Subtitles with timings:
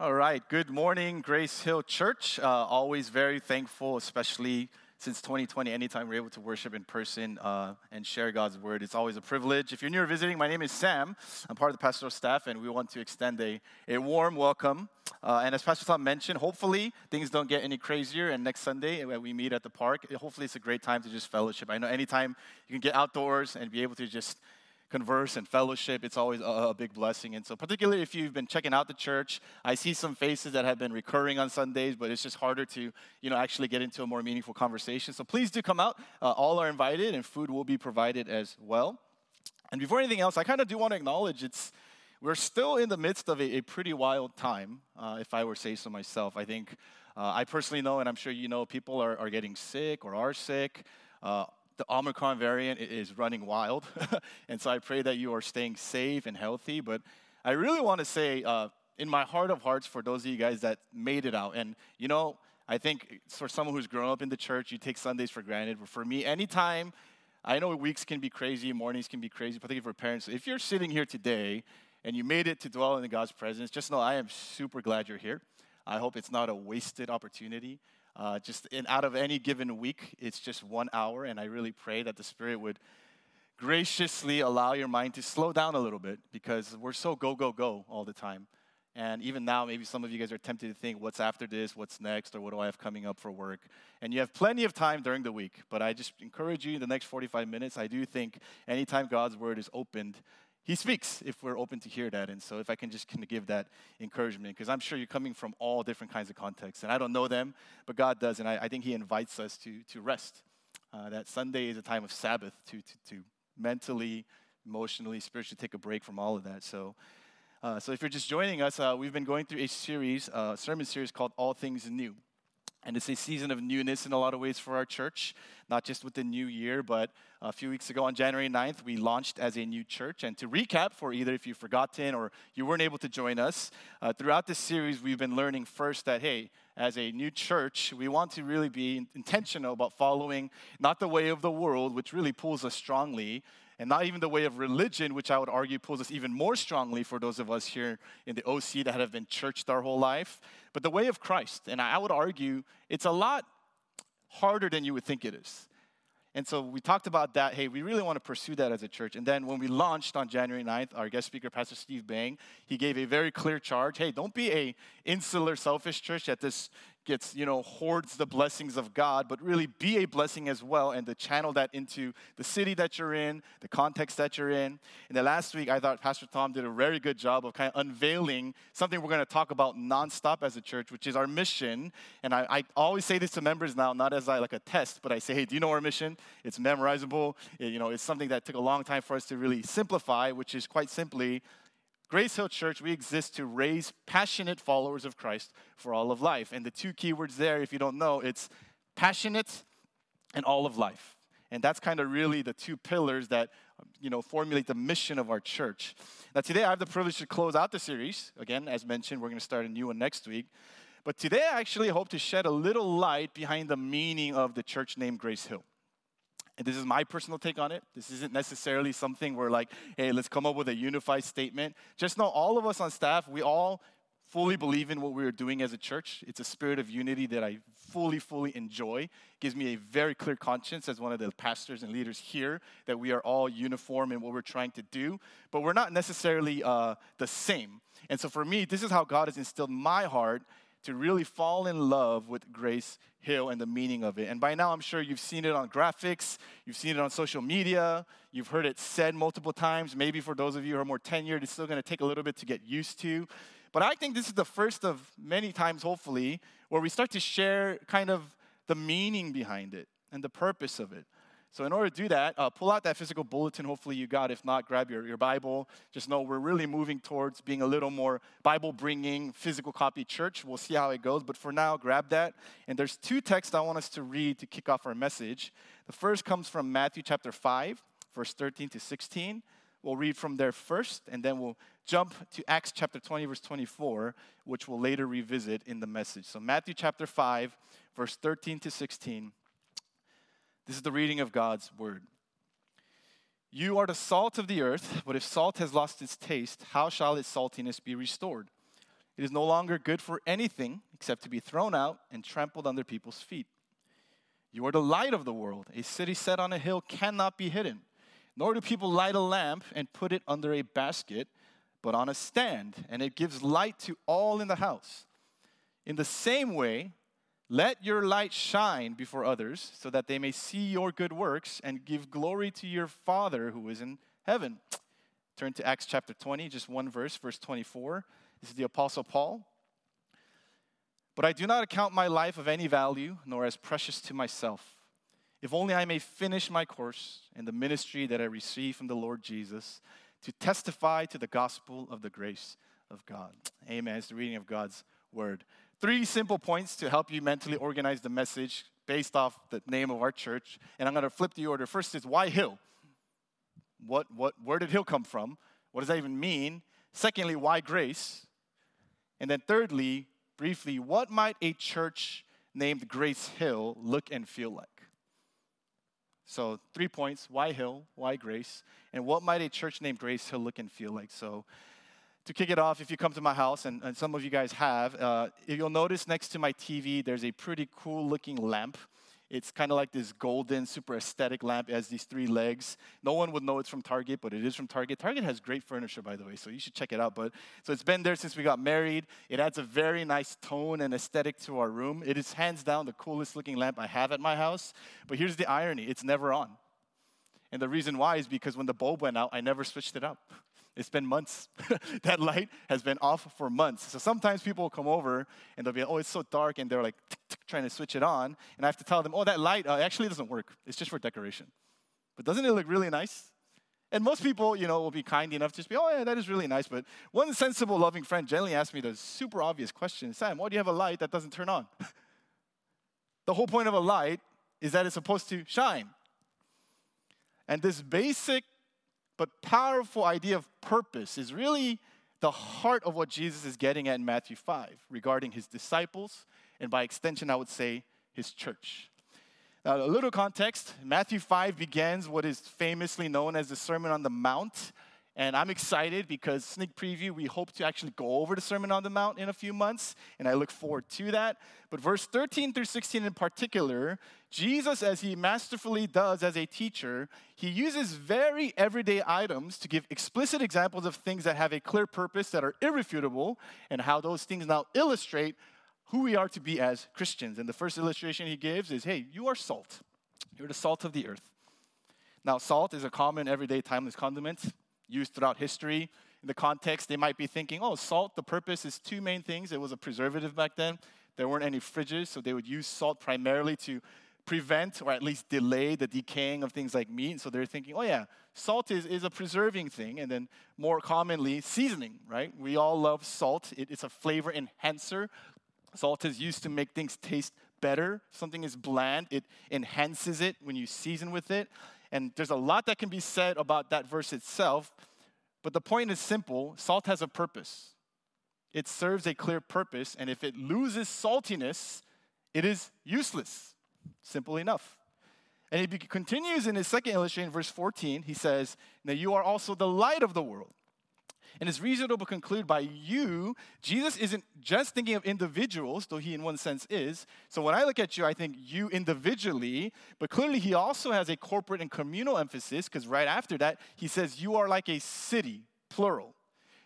[0.00, 0.48] All right.
[0.48, 2.38] Good morning, Grace Hill Church.
[2.38, 5.72] Uh, always very thankful, especially since 2020.
[5.72, 9.20] Anytime we're able to worship in person uh, and share God's word, it's always a
[9.20, 9.72] privilege.
[9.72, 11.16] If you're new or visiting, my name is Sam.
[11.48, 14.88] I'm part of the pastoral staff, and we want to extend a, a warm welcome.
[15.20, 18.28] Uh, and as Pastor Tom mentioned, hopefully things don't get any crazier.
[18.28, 21.08] And next Sunday, when we meet at the park, hopefully it's a great time to
[21.08, 21.70] just fellowship.
[21.72, 22.36] I know anytime
[22.68, 24.38] you can get outdoors and be able to just
[24.90, 27.34] converse and fellowship, it's always a, a, big blessing.
[27.34, 30.64] And so, particularly if you've been checking out the church, I see some faces that
[30.64, 34.02] have been recurring on Sundays, but it's just harder to, you know, actually get into
[34.02, 35.12] a more meaningful conversation.
[35.14, 35.98] So please do come out.
[36.22, 38.98] Uh, all are invited, and food will be provided as well.
[39.70, 41.72] And before anything else, I kind of do want to acknowledge it's
[42.20, 45.54] we're still in the midst of a, a pretty wild time, uh, if I were
[45.54, 46.36] to say so myself.
[46.36, 46.74] I think
[47.16, 50.14] uh, I personally know, and I'm sure you know, people are, are getting sick or
[50.14, 50.84] are sick.
[51.22, 51.44] Uh,
[51.78, 53.86] the Omicron variant is running wild.
[54.48, 56.80] and so I pray that you are staying safe and healthy.
[56.80, 57.00] But
[57.44, 60.36] I really want to say, uh, in my heart of hearts, for those of you
[60.36, 62.36] guys that made it out, and you know,
[62.68, 65.78] I think for someone who's grown up in the church, you take Sundays for granted.
[65.78, 66.92] But for me, anytime,
[67.44, 70.28] I know weeks can be crazy, mornings can be crazy, particularly for parents.
[70.28, 71.62] If you're sitting here today
[72.04, 75.08] and you made it to dwell in God's presence, just know I am super glad
[75.08, 75.40] you're here.
[75.86, 77.78] I hope it's not a wasted opportunity.
[78.18, 81.70] Uh, just in, out of any given week, it's just one hour, and I really
[81.70, 82.80] pray that the Spirit would
[83.56, 87.52] graciously allow your mind to slow down a little bit because we're so go, go,
[87.52, 88.48] go all the time.
[88.96, 91.76] And even now, maybe some of you guys are tempted to think, what's after this?
[91.76, 92.34] What's next?
[92.34, 93.60] Or what do I have coming up for work?
[94.02, 95.60] And you have plenty of time during the week.
[95.70, 97.78] But I just encourage you in the next 45 minutes.
[97.78, 100.16] I do think anytime God's word is opened,
[100.68, 102.28] he speaks if we're open to hear that.
[102.28, 103.68] And so, if I can just kind of give that
[104.02, 107.10] encouragement, because I'm sure you're coming from all different kinds of contexts, and I don't
[107.10, 107.54] know them,
[107.86, 110.42] but God does, and I, I think He invites us to, to rest.
[110.92, 113.22] Uh, that Sunday is a time of Sabbath to, to, to
[113.58, 114.26] mentally,
[114.66, 116.62] emotionally, spiritually take a break from all of that.
[116.62, 116.94] So,
[117.62, 120.54] uh, so if you're just joining us, uh, we've been going through a series, uh,
[120.54, 122.14] sermon series called All Things New.
[122.84, 125.34] And it's a season of newness in a lot of ways for our church,
[125.68, 127.10] not just with the new year, but
[127.42, 130.24] a few weeks ago on January 9th, we launched as a new church.
[130.24, 133.70] And to recap, for either if you've forgotten or you weren't able to join us,
[134.00, 138.08] uh, throughout this series, we've been learning first that, hey, as a new church, we
[138.08, 142.32] want to really be intentional about following not the way of the world, which really
[142.32, 143.42] pulls us strongly,
[143.78, 146.56] and not even the way of religion, which I would argue pulls us even more
[146.56, 149.98] strongly for those of us here in the OC that have been churched our whole
[149.98, 150.40] life,
[150.72, 151.62] but the way of Christ.
[151.68, 153.44] And I would argue it's a lot
[154.28, 155.68] harder than you would think it is.
[156.34, 157.54] And so we talked about that.
[157.54, 159.16] Hey, we really want to pursue that as a church.
[159.16, 162.76] And then when we launched on January 9th, our guest speaker, Pastor Steve Bang, he
[162.76, 163.98] gave a very clear charge.
[163.98, 164.74] Hey, don't be a
[165.04, 166.68] insular, selfish church that this
[167.08, 170.92] gets, you know, hoards the blessings of God, but really be a blessing as well
[170.92, 174.78] and to channel that into the city that you're in, the context that you're in.
[175.08, 177.72] And the last week, I thought Pastor Tom did a very good job of kind
[177.74, 181.26] of unveiling something we're going to talk about nonstop as a church, which is our
[181.26, 181.92] mission.
[182.22, 185.00] And I, I always say this to members now, not as I like a test,
[185.02, 186.18] but I say, hey, do you know our mission?
[186.44, 187.34] It's memorizable.
[187.58, 190.30] It, you know, it's something that took a long time for us to really simplify,
[190.30, 191.42] which is quite simply
[192.08, 196.52] Grace Hill Church, we exist to raise passionate followers of Christ for all of life.
[196.52, 198.48] And the two keywords there, if you don't know, it's
[198.96, 199.62] passionate
[200.34, 201.16] and all of life.
[201.50, 203.50] And that's kind of really the two pillars that
[204.00, 205.94] you know formulate the mission of our church.
[206.34, 208.32] Now today I have the privilege to close out the series.
[208.38, 210.46] Again, as mentioned, we're going to start a new one next week.
[211.04, 214.62] But today I actually hope to shed a little light behind the meaning of the
[214.62, 215.64] church name Grace Hill.
[216.58, 217.84] And this is my personal take on it.
[217.94, 221.76] This isn't necessarily something where, like, hey, let's come up with a unified statement.
[221.96, 223.80] Just know all of us on staff, we all
[224.26, 226.22] fully believe in what we are doing as a church.
[226.26, 227.58] It's a spirit of unity that I
[227.90, 229.02] fully, fully enjoy.
[229.02, 232.60] It gives me a very clear conscience as one of the pastors and leaders here
[232.86, 235.18] that we are all uniform in what we're trying to do,
[235.50, 237.80] but we're not necessarily uh, the same.
[238.10, 240.42] And so for me, this is how God has instilled my heart
[240.84, 244.28] to really fall in love with Grace Hill and the meaning of it.
[244.28, 247.42] And by now, I'm sure you've seen it on graphics, you've seen it on social
[247.42, 249.96] media, you've heard it said multiple times.
[249.96, 252.04] Maybe for those of you who are more tenured, it's still going to take a
[252.04, 253.26] little bit to get used to.
[253.72, 257.20] But I think this is the first of many times, hopefully, where we start to
[257.20, 258.36] share kind of
[258.66, 261.04] the meaning behind it and the purpose of it.
[261.50, 263.64] So, in order to do that, uh, pull out that physical bulletin.
[263.64, 264.30] Hopefully, you got.
[264.30, 265.68] If not, grab your, your Bible.
[265.92, 270.44] Just know we're really moving towards being a little more Bible bringing, physical copy church.
[270.44, 271.22] We'll see how it goes.
[271.22, 272.34] But for now, grab that.
[272.66, 275.52] And there's two texts I want us to read to kick off our message.
[275.86, 277.82] The first comes from Matthew chapter 5,
[278.14, 279.42] verse 13 to 16.
[279.82, 281.56] We'll read from there first, and then we'll
[281.86, 284.14] jump to Acts chapter 20, verse 24,
[284.44, 286.26] which we'll later revisit in the message.
[286.26, 287.56] So, Matthew chapter 5,
[287.96, 289.32] verse 13 to 16.
[290.68, 292.02] This is the reading of God's word.
[293.50, 296.90] You are the salt of the earth, but if salt has lost its taste, how
[296.90, 298.50] shall its saltiness be restored?
[299.16, 302.84] It is no longer good for anything except to be thrown out and trampled under
[302.84, 303.46] people's feet.
[304.52, 305.68] You are the light of the world.
[305.74, 307.80] A city set on a hill cannot be hidden.
[308.36, 311.28] Nor do people light a lamp and put it under a basket,
[311.80, 315.06] but on a stand, and it gives light to all in the house.
[315.86, 316.92] In the same way,
[317.48, 321.84] let your light shine before others, so that they may see your good works and
[321.84, 324.58] give glory to your Father who is in heaven.
[325.36, 328.04] Turn to Acts chapter 20, just one verse, verse 24.
[328.40, 329.46] This is the Apostle Paul.
[331.14, 334.78] But I do not account my life of any value, nor as precious to myself
[335.40, 338.96] if only I may finish my course in the ministry that I received from the
[338.96, 339.80] Lord Jesus
[340.22, 342.56] to testify to the gospel of the grace
[342.90, 343.30] of God.
[343.70, 343.96] Amen.
[343.96, 345.44] It's the reading of God's word.
[345.80, 350.02] Three simple points to help you mentally organize the message based off the name of
[350.02, 350.58] our church.
[350.78, 351.66] And I'm going to flip the order.
[351.66, 352.58] First is why Hill?
[353.86, 355.38] What, what, where did Hill come from?
[355.70, 356.62] What does that even mean?
[356.92, 358.26] Secondly, why grace?
[359.20, 364.66] And then thirdly, briefly, what might a church named Grace Hill look and feel like?
[366.24, 370.40] So, three points why Hill, why Grace, and what might a church named Grace Hill
[370.40, 371.10] look and feel like?
[371.10, 371.44] So,
[372.28, 374.28] to kick it off, if you come to my house, and, and some of you
[374.28, 378.76] guys have, uh, you'll notice next to my TV, there's a pretty cool looking lamp.
[379.30, 381.70] It's kind of like this golden, super aesthetic lamp.
[381.70, 382.76] It has these three legs.
[383.02, 384.98] No one would know it's from Target, but it is from Target.
[384.98, 387.14] Target has great furniture, by the way, so you should check it out.
[387.14, 387.32] But
[387.62, 389.06] so it's been there since we got married.
[389.30, 392.02] It adds a very nice tone and aesthetic to our room.
[392.04, 394.74] It is hands down the coolest looking lamp I have at my house.
[395.06, 396.50] But here's the irony: it's never on.
[397.50, 400.04] And the reason why is because when the bulb went out, I never switched it
[400.04, 400.30] up.
[400.78, 401.48] It's been months.
[402.04, 403.90] that light has been off for months.
[403.90, 405.26] So sometimes people will come over
[405.56, 406.94] and they'll be, oh, it's so dark, and they're like
[407.48, 408.36] trying to switch it on.
[408.56, 410.56] And I have to tell them, oh, that light uh, actually doesn't work.
[410.66, 411.46] It's just for decoration.
[412.16, 413.24] But doesn't it look really nice?
[413.90, 416.16] And most people, you know, will be kind enough to just be, oh, yeah, that
[416.16, 416.68] is really nice.
[416.68, 420.54] But one sensible, loving friend generally asks me the super obvious question Sam, why do
[420.54, 421.66] you have a light that doesn't turn on?
[423.26, 424.20] the whole point of a light
[424.60, 425.88] is that it's supposed to shine.
[427.48, 428.44] And this basic
[429.18, 431.78] but powerful idea of purpose is really
[432.20, 436.24] the heart of what Jesus is getting at in Matthew 5 regarding his disciples,
[436.58, 437.84] and by extension, I would say
[438.14, 438.90] his church.
[439.64, 444.02] Now, a little context Matthew 5 begins what is famously known as the Sermon on
[444.02, 444.72] the Mount.
[445.18, 448.84] And I'm excited because, sneak preview, we hope to actually go over the Sermon on
[448.84, 451.38] the Mount in a few months, and I look forward to that.
[451.70, 453.98] But verse 13 through 16 in particular,
[454.30, 459.88] Jesus, as he masterfully does as a teacher, he uses very everyday items to give
[459.90, 463.40] explicit examples of things that have a clear purpose that are irrefutable,
[463.70, 465.34] and how those things now illustrate
[465.86, 467.40] who we are to be as Christians.
[467.40, 469.80] And the first illustration he gives is hey, you are salt,
[470.38, 471.28] you're the salt of the earth.
[472.24, 474.52] Now, salt is a common everyday timeless condiment
[474.88, 475.90] used throughout history.
[476.22, 479.52] In the context, they might be thinking, oh, salt, the purpose is two main things.
[479.52, 480.78] It was a preservative back then.
[481.16, 483.80] There weren't any fridges, so they would use salt primarily to
[484.28, 487.20] prevent or at least delay the decaying of things like meat.
[487.20, 488.04] So they're thinking, oh, yeah,
[488.34, 489.98] salt is, is a preserving thing.
[489.98, 492.32] And then more commonly, seasoning, right?
[492.38, 495.08] We all love salt, it, it's a flavor enhancer.
[495.74, 498.00] Salt is used to make things taste better.
[498.12, 501.48] Something is bland, it enhances it when you season with it.
[501.90, 504.74] And there's a lot that can be said about that verse itself,
[505.42, 507.70] but the point is simple salt has a purpose.
[508.52, 511.82] It serves a clear purpose, and if it loses saltiness,
[512.34, 513.54] it is useless.
[514.02, 514.76] Simple enough.
[515.50, 518.02] And he continues in his second illustration, verse 14.
[518.02, 520.52] He says, Now you are also the light of the world.
[521.40, 526.14] And it's reasonable to conclude by you, Jesus isn't just thinking of individuals, though he
[526.14, 527.06] in one sense is.
[527.28, 531.08] So when I look at you, I think you individually, but clearly he also has
[531.08, 534.80] a corporate and communal emphasis, because right after that, he says, You are like a
[534.80, 536.14] city, plural.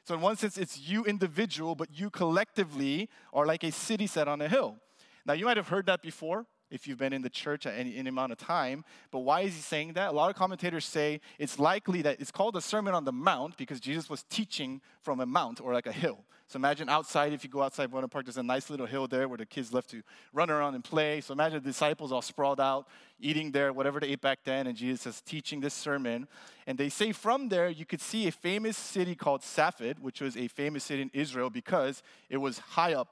[0.04, 4.26] So in one sense, it's you individual, but you collectively are like a city set
[4.26, 4.78] on a hill.
[5.24, 7.96] Now you might have heard that before if you've been in the church at any,
[7.96, 8.84] any, amount of time.
[9.10, 10.10] But why is he saying that?
[10.10, 13.56] A lot of commentators say it's likely that it's called the Sermon on the Mount
[13.56, 16.24] because Jesus was teaching from a mount or like a hill.
[16.52, 19.26] So imagine outside, if you go outside Buena Park, there's a nice little hill there
[19.26, 20.02] where the kids love to
[20.34, 21.22] run around and play.
[21.22, 22.88] So imagine the disciples all sprawled out,
[23.18, 26.28] eating there, whatever they ate back then, and Jesus is teaching this sermon.
[26.66, 30.36] And they say from there, you could see a famous city called Safed, which was
[30.36, 33.08] a famous city in Israel because it was high up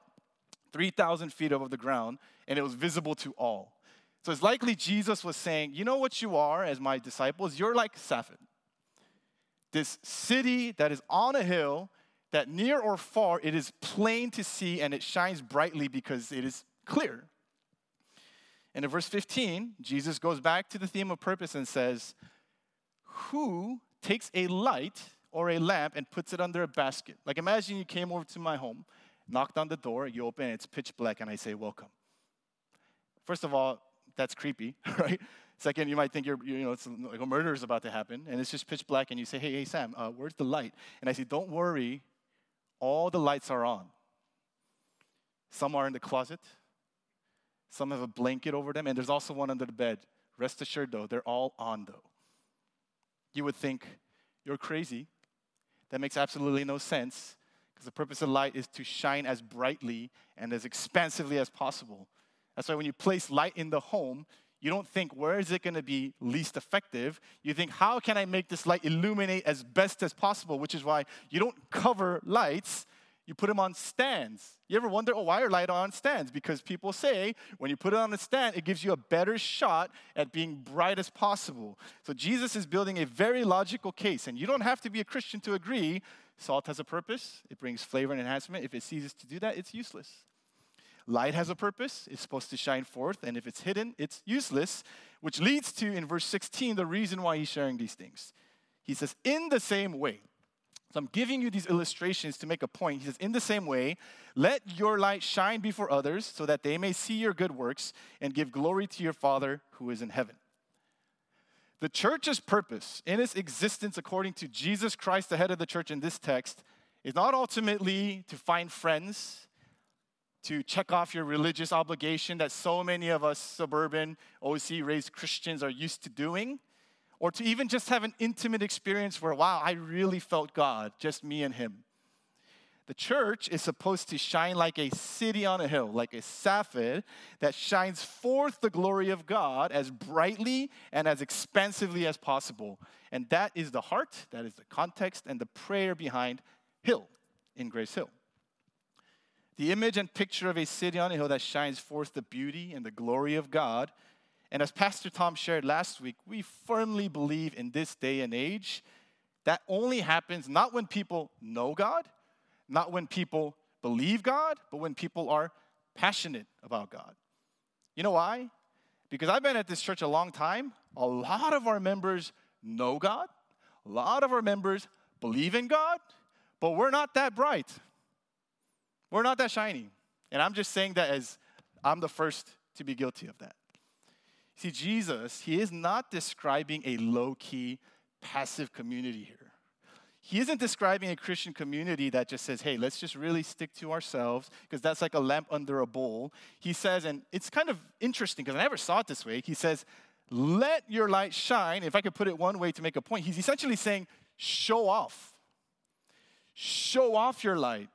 [0.73, 2.19] 3,000 feet above the ground,
[2.51, 3.73] and it was visible to all.
[4.27, 7.59] So it's likely Jesus was saying, You know what you are as my disciples?
[7.59, 8.37] You're like Safed,
[9.73, 11.89] this city that is on a hill,
[12.33, 16.45] that near or far it is plain to see and it shines brightly because it
[16.45, 17.25] is clear.
[18.75, 22.15] And in verse 15, Jesus goes back to the theme of purpose and says,
[23.05, 25.01] Who takes a light
[25.33, 27.17] or a lamp and puts it under a basket?
[27.25, 28.85] Like imagine you came over to my home
[29.29, 31.89] knocked on the door, you open, it's pitch black, and I say, Welcome.
[33.31, 33.81] First of all,
[34.17, 35.21] that's creepy, right?
[35.57, 38.27] Second, you might think you're, you know, it's like a murder is about to happen,
[38.29, 40.75] and it's just pitch black, and you say, Hey, hey, Sam, uh, where's the light?
[41.01, 42.03] And I say, Don't worry,
[42.81, 43.85] all the lights are on.
[45.49, 46.41] Some are in the closet,
[47.71, 49.99] some have a blanket over them, and there's also one under the bed.
[50.37, 52.03] Rest assured, though, they're all on, though.
[53.33, 53.87] You would think,
[54.45, 55.07] You're crazy.
[55.91, 57.37] That makes absolutely no sense
[57.73, 62.09] because the purpose of light is to shine as brightly and as expansively as possible.
[62.61, 64.27] That's why when you place light in the home,
[64.61, 67.19] you don't think, where is it going to be least effective?
[67.43, 70.59] You think, how can I make this light illuminate as best as possible?
[70.59, 72.85] Which is why you don't cover lights,
[73.27, 74.59] you put them on stands.
[74.69, 76.31] You ever wonder, oh, why are light on stands?
[76.31, 79.39] Because people say when you put it on a stand, it gives you a better
[79.39, 81.79] shot at being bright as possible.
[82.03, 85.05] So Jesus is building a very logical case, and you don't have to be a
[85.05, 86.03] Christian to agree.
[86.37, 88.67] Salt has a purpose, it brings flavor and enhancement.
[88.67, 90.11] If it ceases to do that, it's useless.
[91.07, 94.83] Light has a purpose, it's supposed to shine forth, and if it's hidden, it's useless,
[95.21, 98.33] which leads to, in verse 16, the reason why he's sharing these things.
[98.83, 100.21] He says, In the same way,
[100.93, 103.01] so I'm giving you these illustrations to make a point.
[103.01, 103.97] He says, In the same way,
[104.35, 108.35] let your light shine before others so that they may see your good works and
[108.35, 110.37] give glory to your Father who is in heaven.
[111.81, 115.91] The church's purpose in its existence, according to Jesus Christ, the head of the church
[115.91, 116.63] in this text,
[117.05, 119.47] is not ultimately to find friends
[120.45, 125.63] to check off your religious obligation that so many of us suburban OC raised Christians
[125.63, 126.59] are used to doing,
[127.19, 131.23] or to even just have an intimate experience where, wow, I really felt God, just
[131.23, 131.85] me and Him.
[132.87, 137.05] The church is supposed to shine like a city on a hill, like a sapphire
[137.39, 142.81] that shines forth the glory of God as brightly and as expansively as possible.
[143.13, 146.43] And that is the heart, that is the context, and the prayer behind
[146.83, 147.07] Hill
[147.55, 148.11] in Grace Hill
[149.57, 152.73] the image and picture of a city on a hill that shines forth the beauty
[152.73, 153.91] and the glory of God.
[154.51, 158.83] And as Pastor Tom shared last week, we firmly believe in this day and age
[159.45, 162.05] that only happens not when people know God,
[162.69, 165.53] not when people believe God, but when people are
[165.95, 167.15] passionate about God.
[167.97, 168.49] You know why?
[169.11, 170.73] Because I've been at this church a long time.
[170.97, 173.29] A lot of our members know God,
[173.87, 174.89] a lot of our members
[175.21, 175.99] believe in God,
[176.61, 177.69] but we're not that bright.
[179.11, 179.91] We're not that shiny.
[180.33, 181.39] And I'm just saying that as
[181.83, 183.55] I'm the first to be guilty of that.
[184.57, 187.79] See, Jesus, he is not describing a low key,
[188.21, 189.37] passive community here.
[190.23, 193.91] He isn't describing a Christian community that just says, hey, let's just really stick to
[193.91, 196.31] ourselves, because that's like a lamp under a bowl.
[196.59, 199.41] He says, and it's kind of interesting because I never saw it this way.
[199.43, 199.87] He says,
[200.31, 201.83] let your light shine.
[201.83, 204.87] If I could put it one way to make a point, he's essentially saying, show
[204.87, 205.33] off.
[206.53, 207.89] Show off your light.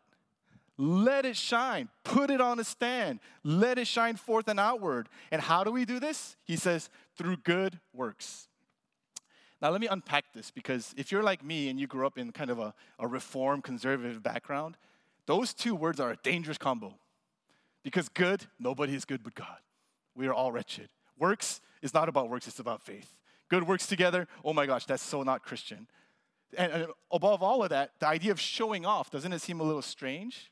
[0.77, 1.89] Let it shine.
[2.03, 3.19] Put it on a stand.
[3.43, 5.07] Let it shine forth and outward.
[5.31, 6.35] And how do we do this?
[6.43, 8.47] He says, through good works.
[9.61, 12.31] Now, let me unpack this because if you're like me and you grew up in
[12.31, 14.77] kind of a, a reform conservative background,
[15.25, 16.93] those two words are a dangerous combo.
[17.83, 19.57] Because good, nobody is good but God.
[20.15, 20.89] We are all wretched.
[21.17, 23.15] Works is not about works, it's about faith.
[23.49, 25.87] Good works together, oh my gosh, that's so not Christian.
[26.57, 29.81] And above all of that, the idea of showing off, doesn't it seem a little
[29.81, 30.51] strange?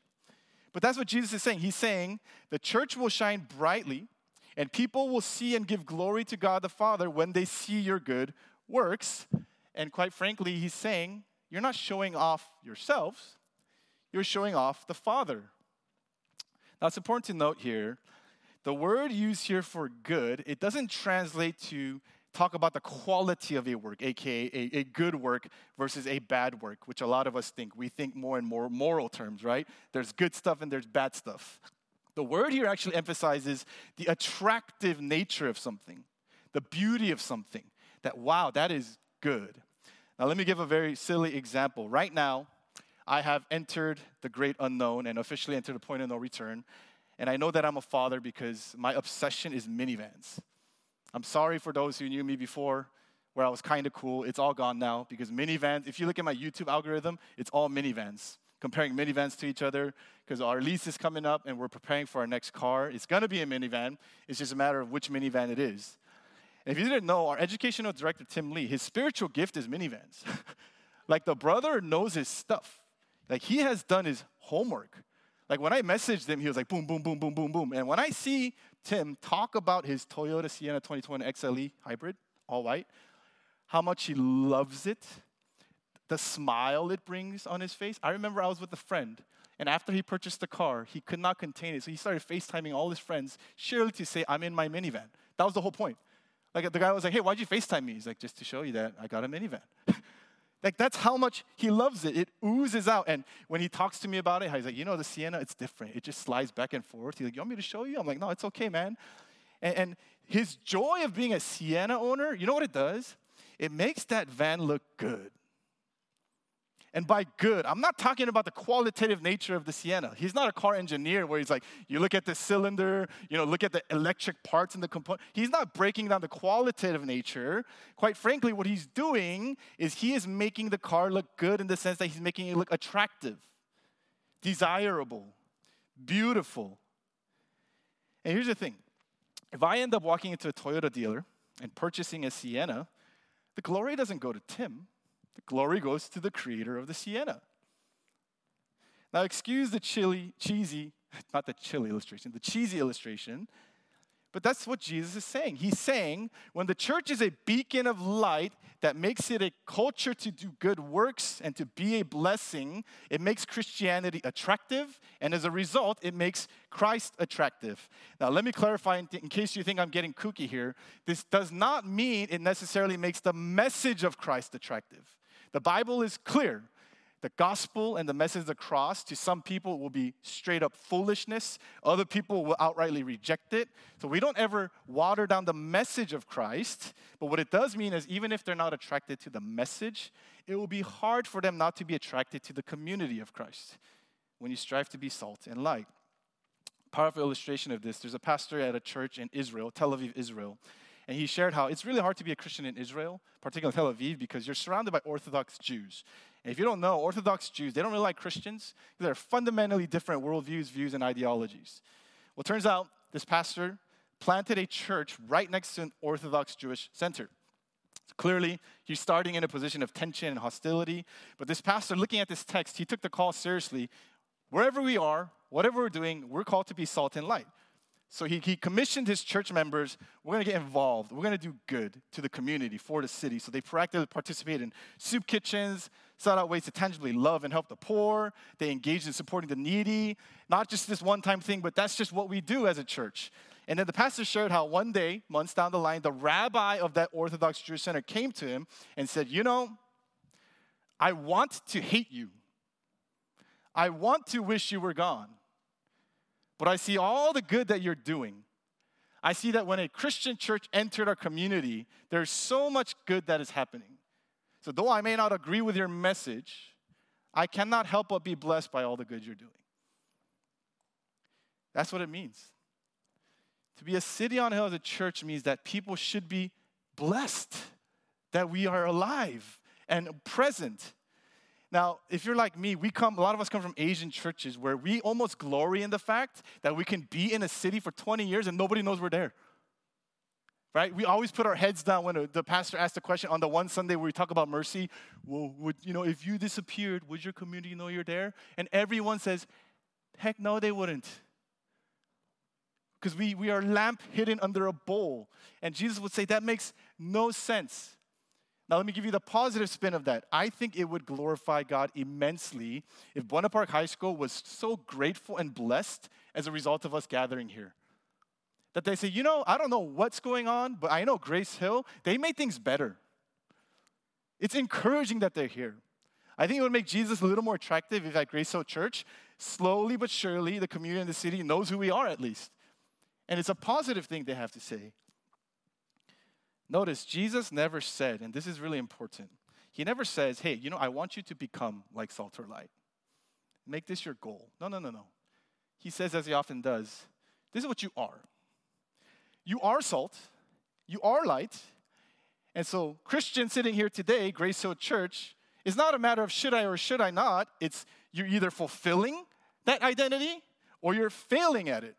[0.74, 1.60] But that's what Jesus is saying.
[1.60, 4.08] He's saying the church will shine brightly,
[4.56, 8.00] and people will see and give glory to God the Father when they see your
[8.00, 8.34] good
[8.68, 9.26] works.
[9.74, 13.36] And quite frankly, he's saying, you're not showing off yourselves,
[14.12, 15.44] you're showing off the Father.
[16.82, 17.98] Now, it's important to note here
[18.64, 22.00] the word used here for good, it doesn't translate to
[22.34, 25.46] talk about the quality of a work, aka a, a, good work
[25.78, 27.74] versus a bad work, which a lot of us think.
[27.76, 29.66] We think more and more moral terms, right?
[29.92, 31.60] There's good stuff and there's bad stuff.
[32.16, 33.64] The word here actually emphasizes
[33.96, 36.04] the attractive nature of something,
[36.52, 37.64] the beauty of something.
[38.02, 39.56] That, wow, that is good.
[40.18, 41.88] Now, let me give a very silly example.
[41.88, 42.46] Right now,
[43.06, 46.64] I have entered the great unknown and officially entered the point of no return.
[47.18, 50.38] And I know that I'm a father because my obsession is minivans.
[51.14, 52.88] I'm sorry for those who knew me before
[53.34, 54.24] where I was kind of cool.
[54.24, 57.68] It's all gone now because minivans, if you look at my YouTube algorithm, it's all
[57.68, 58.38] minivans.
[58.60, 59.94] Comparing minivans to each other
[60.24, 62.90] because our lease is coming up and we're preparing for our next car.
[62.90, 63.96] It's gonna be a minivan.
[64.26, 65.98] It's just a matter of which minivan it is.
[66.66, 70.22] And if you didn't know, our educational director, Tim Lee, his spiritual gift is minivans.
[71.08, 72.80] like the brother knows his stuff.
[73.28, 75.04] Like he has done his homework.
[75.48, 77.72] Like when I messaged him, he was like boom, boom, boom, boom, boom, boom.
[77.72, 78.54] And when I see
[78.84, 82.86] Tim talk about his Toyota Sienna 2020 XLE hybrid, all white,
[83.66, 85.04] how much he loves it,
[86.08, 87.98] the smile it brings on his face.
[88.02, 89.20] I remember I was with a friend,
[89.58, 91.82] And after he purchased the car, he could not contain it.
[91.82, 95.08] So he started FaceTiming all his friends, surely to say, I'm in my minivan.
[95.38, 95.96] That was the whole point.
[96.54, 97.94] Like the guy was like, hey, why'd you FaceTime me?
[97.94, 99.62] He's like, just to show you that I got a minivan.
[100.64, 102.16] like that's how much he loves it.
[102.16, 103.04] It oozes out.
[103.06, 105.54] And when he talks to me about it, he's like, you know, the Sienna, it's
[105.54, 105.94] different.
[105.94, 107.18] It just slides back and forth.
[107.18, 108.00] He's like, you want me to show you?
[108.00, 108.96] I'm like, no, it's okay, man.
[109.60, 113.14] And, and his joy of being a Sienna owner, you know what it does?
[113.58, 115.30] It makes that van look good.
[116.94, 120.12] And by good, I'm not talking about the qualitative nature of the Sienna.
[120.16, 123.42] He's not a car engineer where he's like, you look at the cylinder, you know,
[123.42, 125.20] look at the electric parts and the component.
[125.32, 127.64] He's not breaking down the qualitative nature.
[127.96, 131.76] Quite frankly, what he's doing is he is making the car look good in the
[131.76, 133.38] sense that he's making it look attractive,
[134.40, 135.34] desirable,
[136.02, 136.78] beautiful.
[138.24, 138.76] And here's the thing
[139.52, 141.24] if I end up walking into a Toyota dealer
[141.60, 142.86] and purchasing a Sienna,
[143.56, 144.86] the glory doesn't go to Tim
[145.34, 147.40] the glory goes to the creator of the Sienna.
[149.12, 150.92] Now, excuse the chili, cheesy,
[151.34, 153.48] not the chilly illustration, the cheesy illustration,
[154.32, 155.56] but that's what Jesus is saying.
[155.56, 160.12] He's saying when the church is a beacon of light that makes it a culture
[160.12, 165.44] to do good works and to be a blessing, it makes Christianity attractive, and as
[165.44, 167.88] a result, it makes Christ attractive.
[168.20, 170.74] Now, let me clarify in, in case you think I'm getting kooky here.
[171.06, 175.14] This does not mean it necessarily makes the message of Christ attractive.
[175.54, 176.64] The Bible is clear.
[177.22, 180.76] The gospel and the message of the cross to some people will be straight up
[180.76, 181.58] foolishness.
[181.82, 183.68] Other people will outrightly reject it.
[184.02, 186.92] So we don't ever water down the message of Christ.
[187.20, 190.12] But what it does mean is even if they're not attracted to the message,
[190.46, 193.78] it will be hard for them not to be attracted to the community of Christ
[194.40, 195.86] when you strive to be salt and light.
[196.90, 200.58] Powerful illustration of this there's a pastor at a church in Israel, Tel Aviv, Israel
[201.06, 203.92] and he shared how it's really hard to be a Christian in Israel, particularly Tel
[203.92, 206.04] Aviv, because you're surrounded by Orthodox Jews.
[206.44, 208.74] And if you don't know, Orthodox Jews, they don't really like Christians.
[208.98, 211.82] They're fundamentally different worldviews, views, and ideologies.
[212.36, 213.78] Well, it turns out this pastor
[214.20, 217.28] planted a church right next to an Orthodox Jewish center.
[218.16, 221.04] Clearly, he's starting in a position of tension and hostility.
[221.36, 223.90] But this pastor, looking at this text, he took the call seriously.
[224.50, 227.46] Wherever we are, whatever we're doing, we're called to be salt and light.
[228.14, 231.10] So he, he commissioned his church members, we're gonna get involved.
[231.10, 233.40] We're gonna do good to the community, for the city.
[233.40, 237.66] So they proactively participated in soup kitchens, sought out ways to tangibly love and help
[237.68, 238.32] the poor.
[238.58, 240.16] They engaged in supporting the needy.
[240.48, 243.32] Not just this one time thing, but that's just what we do as a church.
[243.66, 246.94] And then the pastor shared how one day, months down the line, the rabbi of
[246.94, 249.70] that Orthodox Jewish center came to him and said, You know,
[251.00, 252.28] I want to hate you.
[253.74, 255.30] I want to wish you were gone.
[256.58, 258.44] But I see all the good that you're doing.
[259.22, 263.40] I see that when a Christian church entered our community, there's so much good that
[263.40, 263.98] is happening.
[264.60, 266.74] So, though I may not agree with your message,
[267.32, 269.50] I cannot help but be blessed by all the good you're doing.
[271.74, 272.50] That's what it means.
[273.78, 276.52] To be a city on a hill as a church means that people should be
[276.96, 277.56] blessed
[278.32, 280.94] that we are alive and present
[281.74, 284.56] now, if you're like me, we come, a lot of us come from Asian churches
[284.56, 287.90] where we almost glory in the fact that we can be in a city for
[287.90, 289.34] 20 years and nobody knows we're there.
[290.72, 290.94] Right?
[290.94, 293.68] We always put our heads down when the pastor asked a question on the one
[293.68, 294.88] Sunday where we talk about mercy.
[295.26, 298.34] Well, would, you know, if you disappeared, would your community know you're there?
[298.56, 299.44] And everyone says,
[300.16, 301.08] heck no, they wouldn't.
[303.00, 305.28] Because we, we are lamp hidden under a bowl.
[305.60, 307.96] And Jesus would say, that makes no sense.
[308.68, 310.24] Now, let me give you the positive spin of that.
[310.32, 312.82] I think it would glorify God immensely
[313.14, 317.06] if Buena Park High School was so grateful and blessed as a result of us
[317.06, 317.74] gathering here.
[318.72, 321.56] That they say, you know, I don't know what's going on, but I know Grace
[321.56, 322.96] Hill, they made things better.
[324.40, 325.76] It's encouraging that they're here.
[326.36, 329.04] I think it would make Jesus a little more attractive if at Grace Hill Church,
[329.38, 332.50] slowly but surely, the community in the city knows who we are at least.
[333.28, 334.92] And it's a positive thing they have to say.
[336.68, 339.30] Notice, Jesus never said, and this is really important,
[339.72, 342.70] he never says, hey, you know, I want you to become like salt or light.
[343.66, 344.50] Make this your goal.
[344.60, 345.06] No, no, no, no.
[345.78, 347.06] He says, as he often does,
[347.52, 348.20] this is what you are.
[349.44, 350.16] You are salt,
[350.86, 351.60] you are light.
[352.54, 356.54] And so, Christian sitting here today, Grace Hill Church, is not a matter of should
[356.54, 357.48] I or should I not.
[357.60, 359.24] It's you're either fulfilling
[359.64, 360.42] that identity
[360.80, 361.96] or you're failing at it.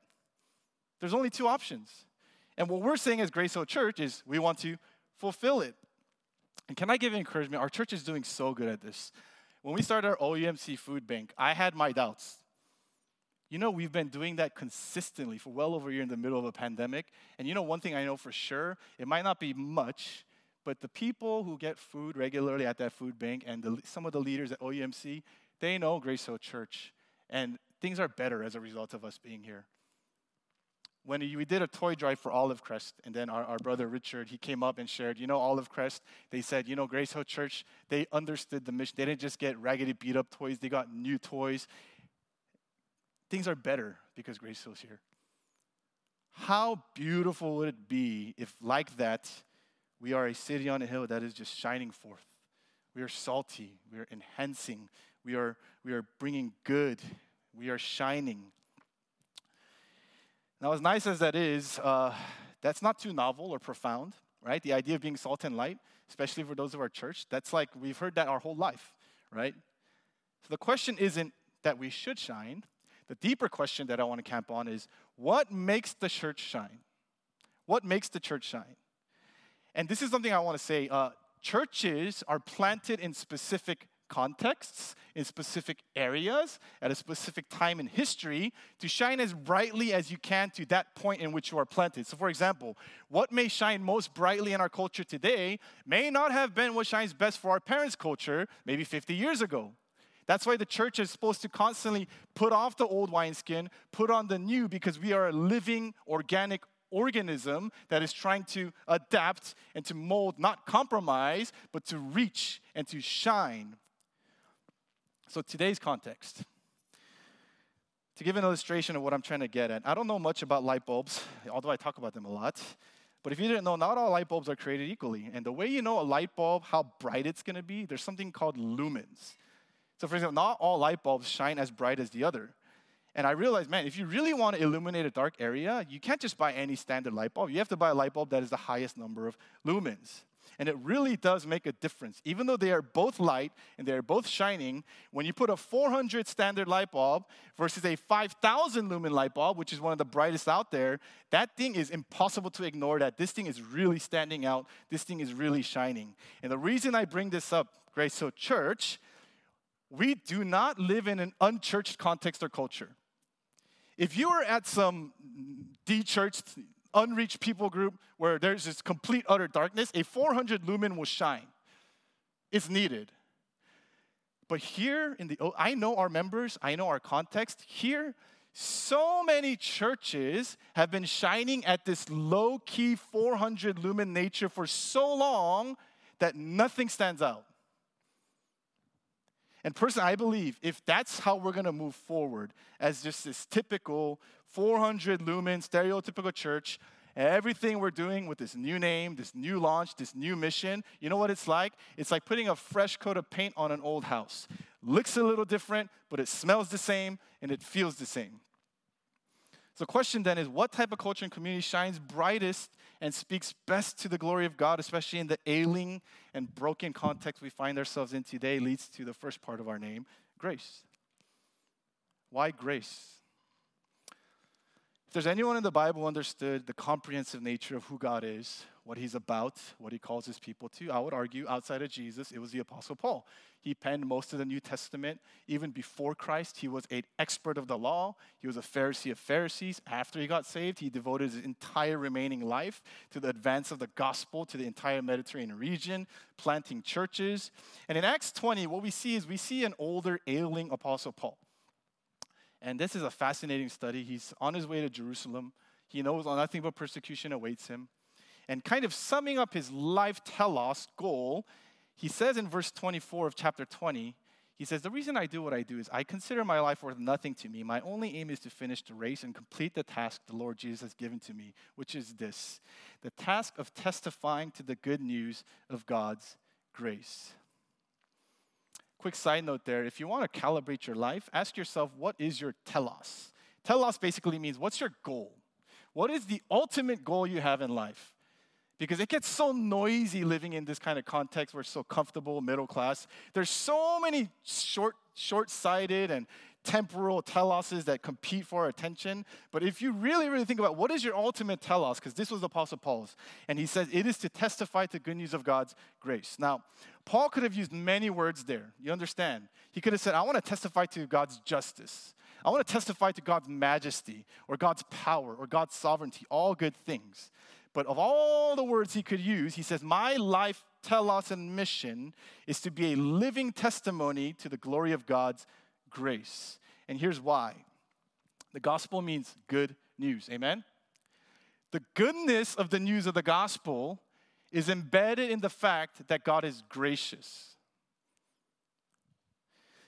[0.99, 2.06] There's only two options.
[2.58, 4.78] And what we're saying as Grace Hill Church is we want to
[5.18, 5.76] fulfill it.
[6.68, 7.62] And can I give encouragement?
[7.62, 9.12] Our church is doing so good at this.
[9.62, 12.38] When we started our OUMC food bank, I had my doubts.
[13.50, 16.39] You know, we've been doing that consistently for well over a year in the middle
[16.39, 17.08] of a pandemic.
[17.38, 20.26] And you know, one thing I know for sure, it might not be much,
[20.63, 24.13] but the people who get food regularly at that food bank and the, some of
[24.13, 25.22] the leaders at OUMC,
[25.60, 26.94] they know Grace Hill Church.
[27.30, 29.65] And things are better as a result of us being here.
[31.06, 34.30] When we did a toy drive for Olive Crest, and then our, our brother Richard,
[34.30, 37.24] he came up and shared, you know, Olive Crest, they said, you know, Grace Hill
[37.24, 38.96] Church, they understood the mission.
[38.98, 41.68] They didn't just get raggedy beat up toys, they got new toys.
[43.30, 45.00] Things are better because Grace Hill's here.
[46.32, 49.32] How beautiful would it be if, like that,
[50.02, 52.26] we are a city on a hill that is just shining forth?
[52.96, 54.89] We are salty, we are enhancing,
[55.24, 57.00] we are, we are bringing good,
[57.58, 58.46] we are shining.
[60.65, 62.12] Now, as nice as that is, uh,
[62.63, 64.63] that's not too novel or profound, right?
[64.63, 65.78] The idea of being salt and light,
[66.10, 68.91] especially for those of our church, that's like we've heard that our whole life,
[69.32, 69.54] right?
[70.41, 72.63] So the question isn't that we should shine.
[73.10, 76.80] The deeper question that I want to camp on is what makes the church shine?
[77.67, 78.75] What makes the church shine?
[79.75, 80.89] And this is something I want to say.
[80.89, 81.12] Uh,
[81.43, 88.54] churches are planted in specific contexts, in specific areas, at a specific time in history,
[88.80, 92.08] to shine as brightly as you can to that point in which you are planted.
[92.08, 92.78] So, for example,
[93.10, 97.12] what may shine most brightly in our culture today may not have been what shines
[97.13, 99.73] best for our parents' culture maybe 50 years ago.
[100.28, 104.30] That's why the church is supposed to constantly put off the old wineskin, put on
[104.30, 109.84] the new, because we are a living, organic organism that is trying to adapt and
[109.86, 113.75] to mold, not compromise, but to reach and to shine.
[115.27, 116.43] So, today's context.
[118.17, 120.41] To give an illustration of what I'm trying to get at, I don't know much
[120.41, 122.61] about light bulbs, although I talk about them a lot.
[123.23, 125.29] But if you didn't know, not all light bulbs are created equally.
[125.33, 128.31] And the way you know a light bulb, how bright it's gonna be, there's something
[128.31, 129.33] called lumens.
[129.99, 132.53] So, for example, not all light bulbs shine as bright as the other.
[133.15, 136.21] And I realized, man, if you really want to illuminate a dark area, you can't
[136.21, 137.49] just buy any standard light bulb.
[137.49, 140.23] You have to buy a light bulb that is the highest number of lumens.
[140.58, 142.22] And it really does make a difference.
[142.26, 145.58] Even though they are both light and they are both shining, when you put a
[145.58, 147.26] 400 standard light bulb
[147.58, 151.00] versus a 5,000 lumen light bulb, which is one of the brightest out there,
[151.32, 154.68] that thing is impossible to ignore that this thing is really standing out.
[154.89, 156.15] This thing is really shining.
[156.41, 159.00] And the reason I bring this up, Grace Hill Church,
[159.89, 162.96] we do not live in an unchurched context or culture.
[163.98, 165.13] If you are at some
[165.86, 166.56] de-churched,
[166.95, 171.47] unreached people group where there's this complete utter darkness, a 400 lumen will shine.
[172.51, 173.12] It's needed.
[174.47, 177.63] But here in the, oh, I know our members, I know our context.
[177.67, 178.13] Here,
[178.53, 185.13] so many churches have been shining at this low key 400 lumen nature for so
[185.13, 185.75] long
[186.19, 187.43] that nothing stands out.
[189.65, 193.47] And personally, I believe if that's how we're going to move forward as just this
[193.47, 196.79] typical 400 lumen stereotypical church,
[197.15, 201.17] everything we're doing with this new name, this new launch, this new mission, you know
[201.17, 201.73] what it's like?
[201.97, 204.47] It's like putting a fresh coat of paint on an old house.
[204.84, 208.39] Looks a little different, but it smells the same and it feels the same.
[209.75, 213.53] So, the question then is what type of culture and community shines brightest and speaks
[213.67, 216.01] best to the glory of God, especially in the ailing
[216.34, 219.77] and broken context we find ourselves in today, leads to the first part of our
[219.77, 220.05] name
[220.38, 220.84] grace.
[222.29, 223.14] Why grace?
[225.15, 229.15] There's anyone in the Bible understood the comprehensive nature of who God is, what he's
[229.15, 232.51] about, what he calls his people to, I would argue outside of Jesus, it was
[232.51, 233.25] the Apostle Paul.
[233.62, 235.21] He penned most of the New Testament.
[235.47, 238.15] Even before Christ, he was an expert of the law.
[238.39, 239.82] He was a Pharisee of Pharisees.
[239.88, 243.88] After he got saved, he devoted his entire remaining life to the advance of the
[243.95, 247.51] gospel to the entire Mediterranean region, planting churches.
[247.88, 251.38] And in Acts 20, what we see is we see an older, ailing Apostle Paul.
[252.65, 254.04] And this is a fascinating study.
[254.04, 255.54] He's on his way to Jerusalem.
[255.88, 257.88] He knows nothing but persecution awaits him.
[258.49, 261.45] And kind of summing up his life telos goal
[261.95, 264.15] he says in verse 24 of chapter 20,
[264.58, 266.99] he says, The reason I do what I do is I consider my life worth
[266.99, 267.63] nothing to me.
[267.63, 270.82] My only aim is to finish the race and complete the task the Lord Jesus
[270.82, 272.60] has given to me, which is this
[273.01, 276.36] the task of testifying to the good news of God's
[276.73, 277.34] grace.
[278.97, 282.39] Quick side note there if you want to calibrate your life, ask yourself, What is
[282.41, 283.31] your telos?
[283.63, 285.31] Telos basically means, What's your goal?
[285.93, 288.12] What is the ultimate goal you have in life?
[288.77, 291.55] because it gets so noisy living in this kind of context.
[291.55, 293.08] We're so comfortable, middle class.
[293.34, 296.27] There's so many short, short-sighted and
[296.65, 299.25] temporal teloses that compete for our attention.
[299.51, 302.43] But if you really, really think about what is your ultimate telos, because this was
[302.43, 303.15] Apostle Paul's,
[303.47, 306.36] and he says it is to testify to good news of God's grace.
[306.39, 306.63] Now,
[307.06, 308.73] Paul could have used many words there.
[308.82, 309.47] You understand?
[309.71, 312.13] He could have said, I want to testify to God's justice.
[312.43, 316.75] I want to testify to God's majesty or God's power or God's sovereignty, all good
[316.75, 317.32] things.
[317.73, 322.13] But of all the words he could use, he says, My life, telos, and mission
[322.47, 325.45] is to be a living testimony to the glory of God's
[325.95, 326.60] grace.
[326.88, 327.55] And here's why
[328.53, 330.29] the gospel means good news.
[330.31, 330.63] Amen?
[331.71, 333.99] The goodness of the news of the gospel
[334.51, 337.55] is embedded in the fact that God is gracious.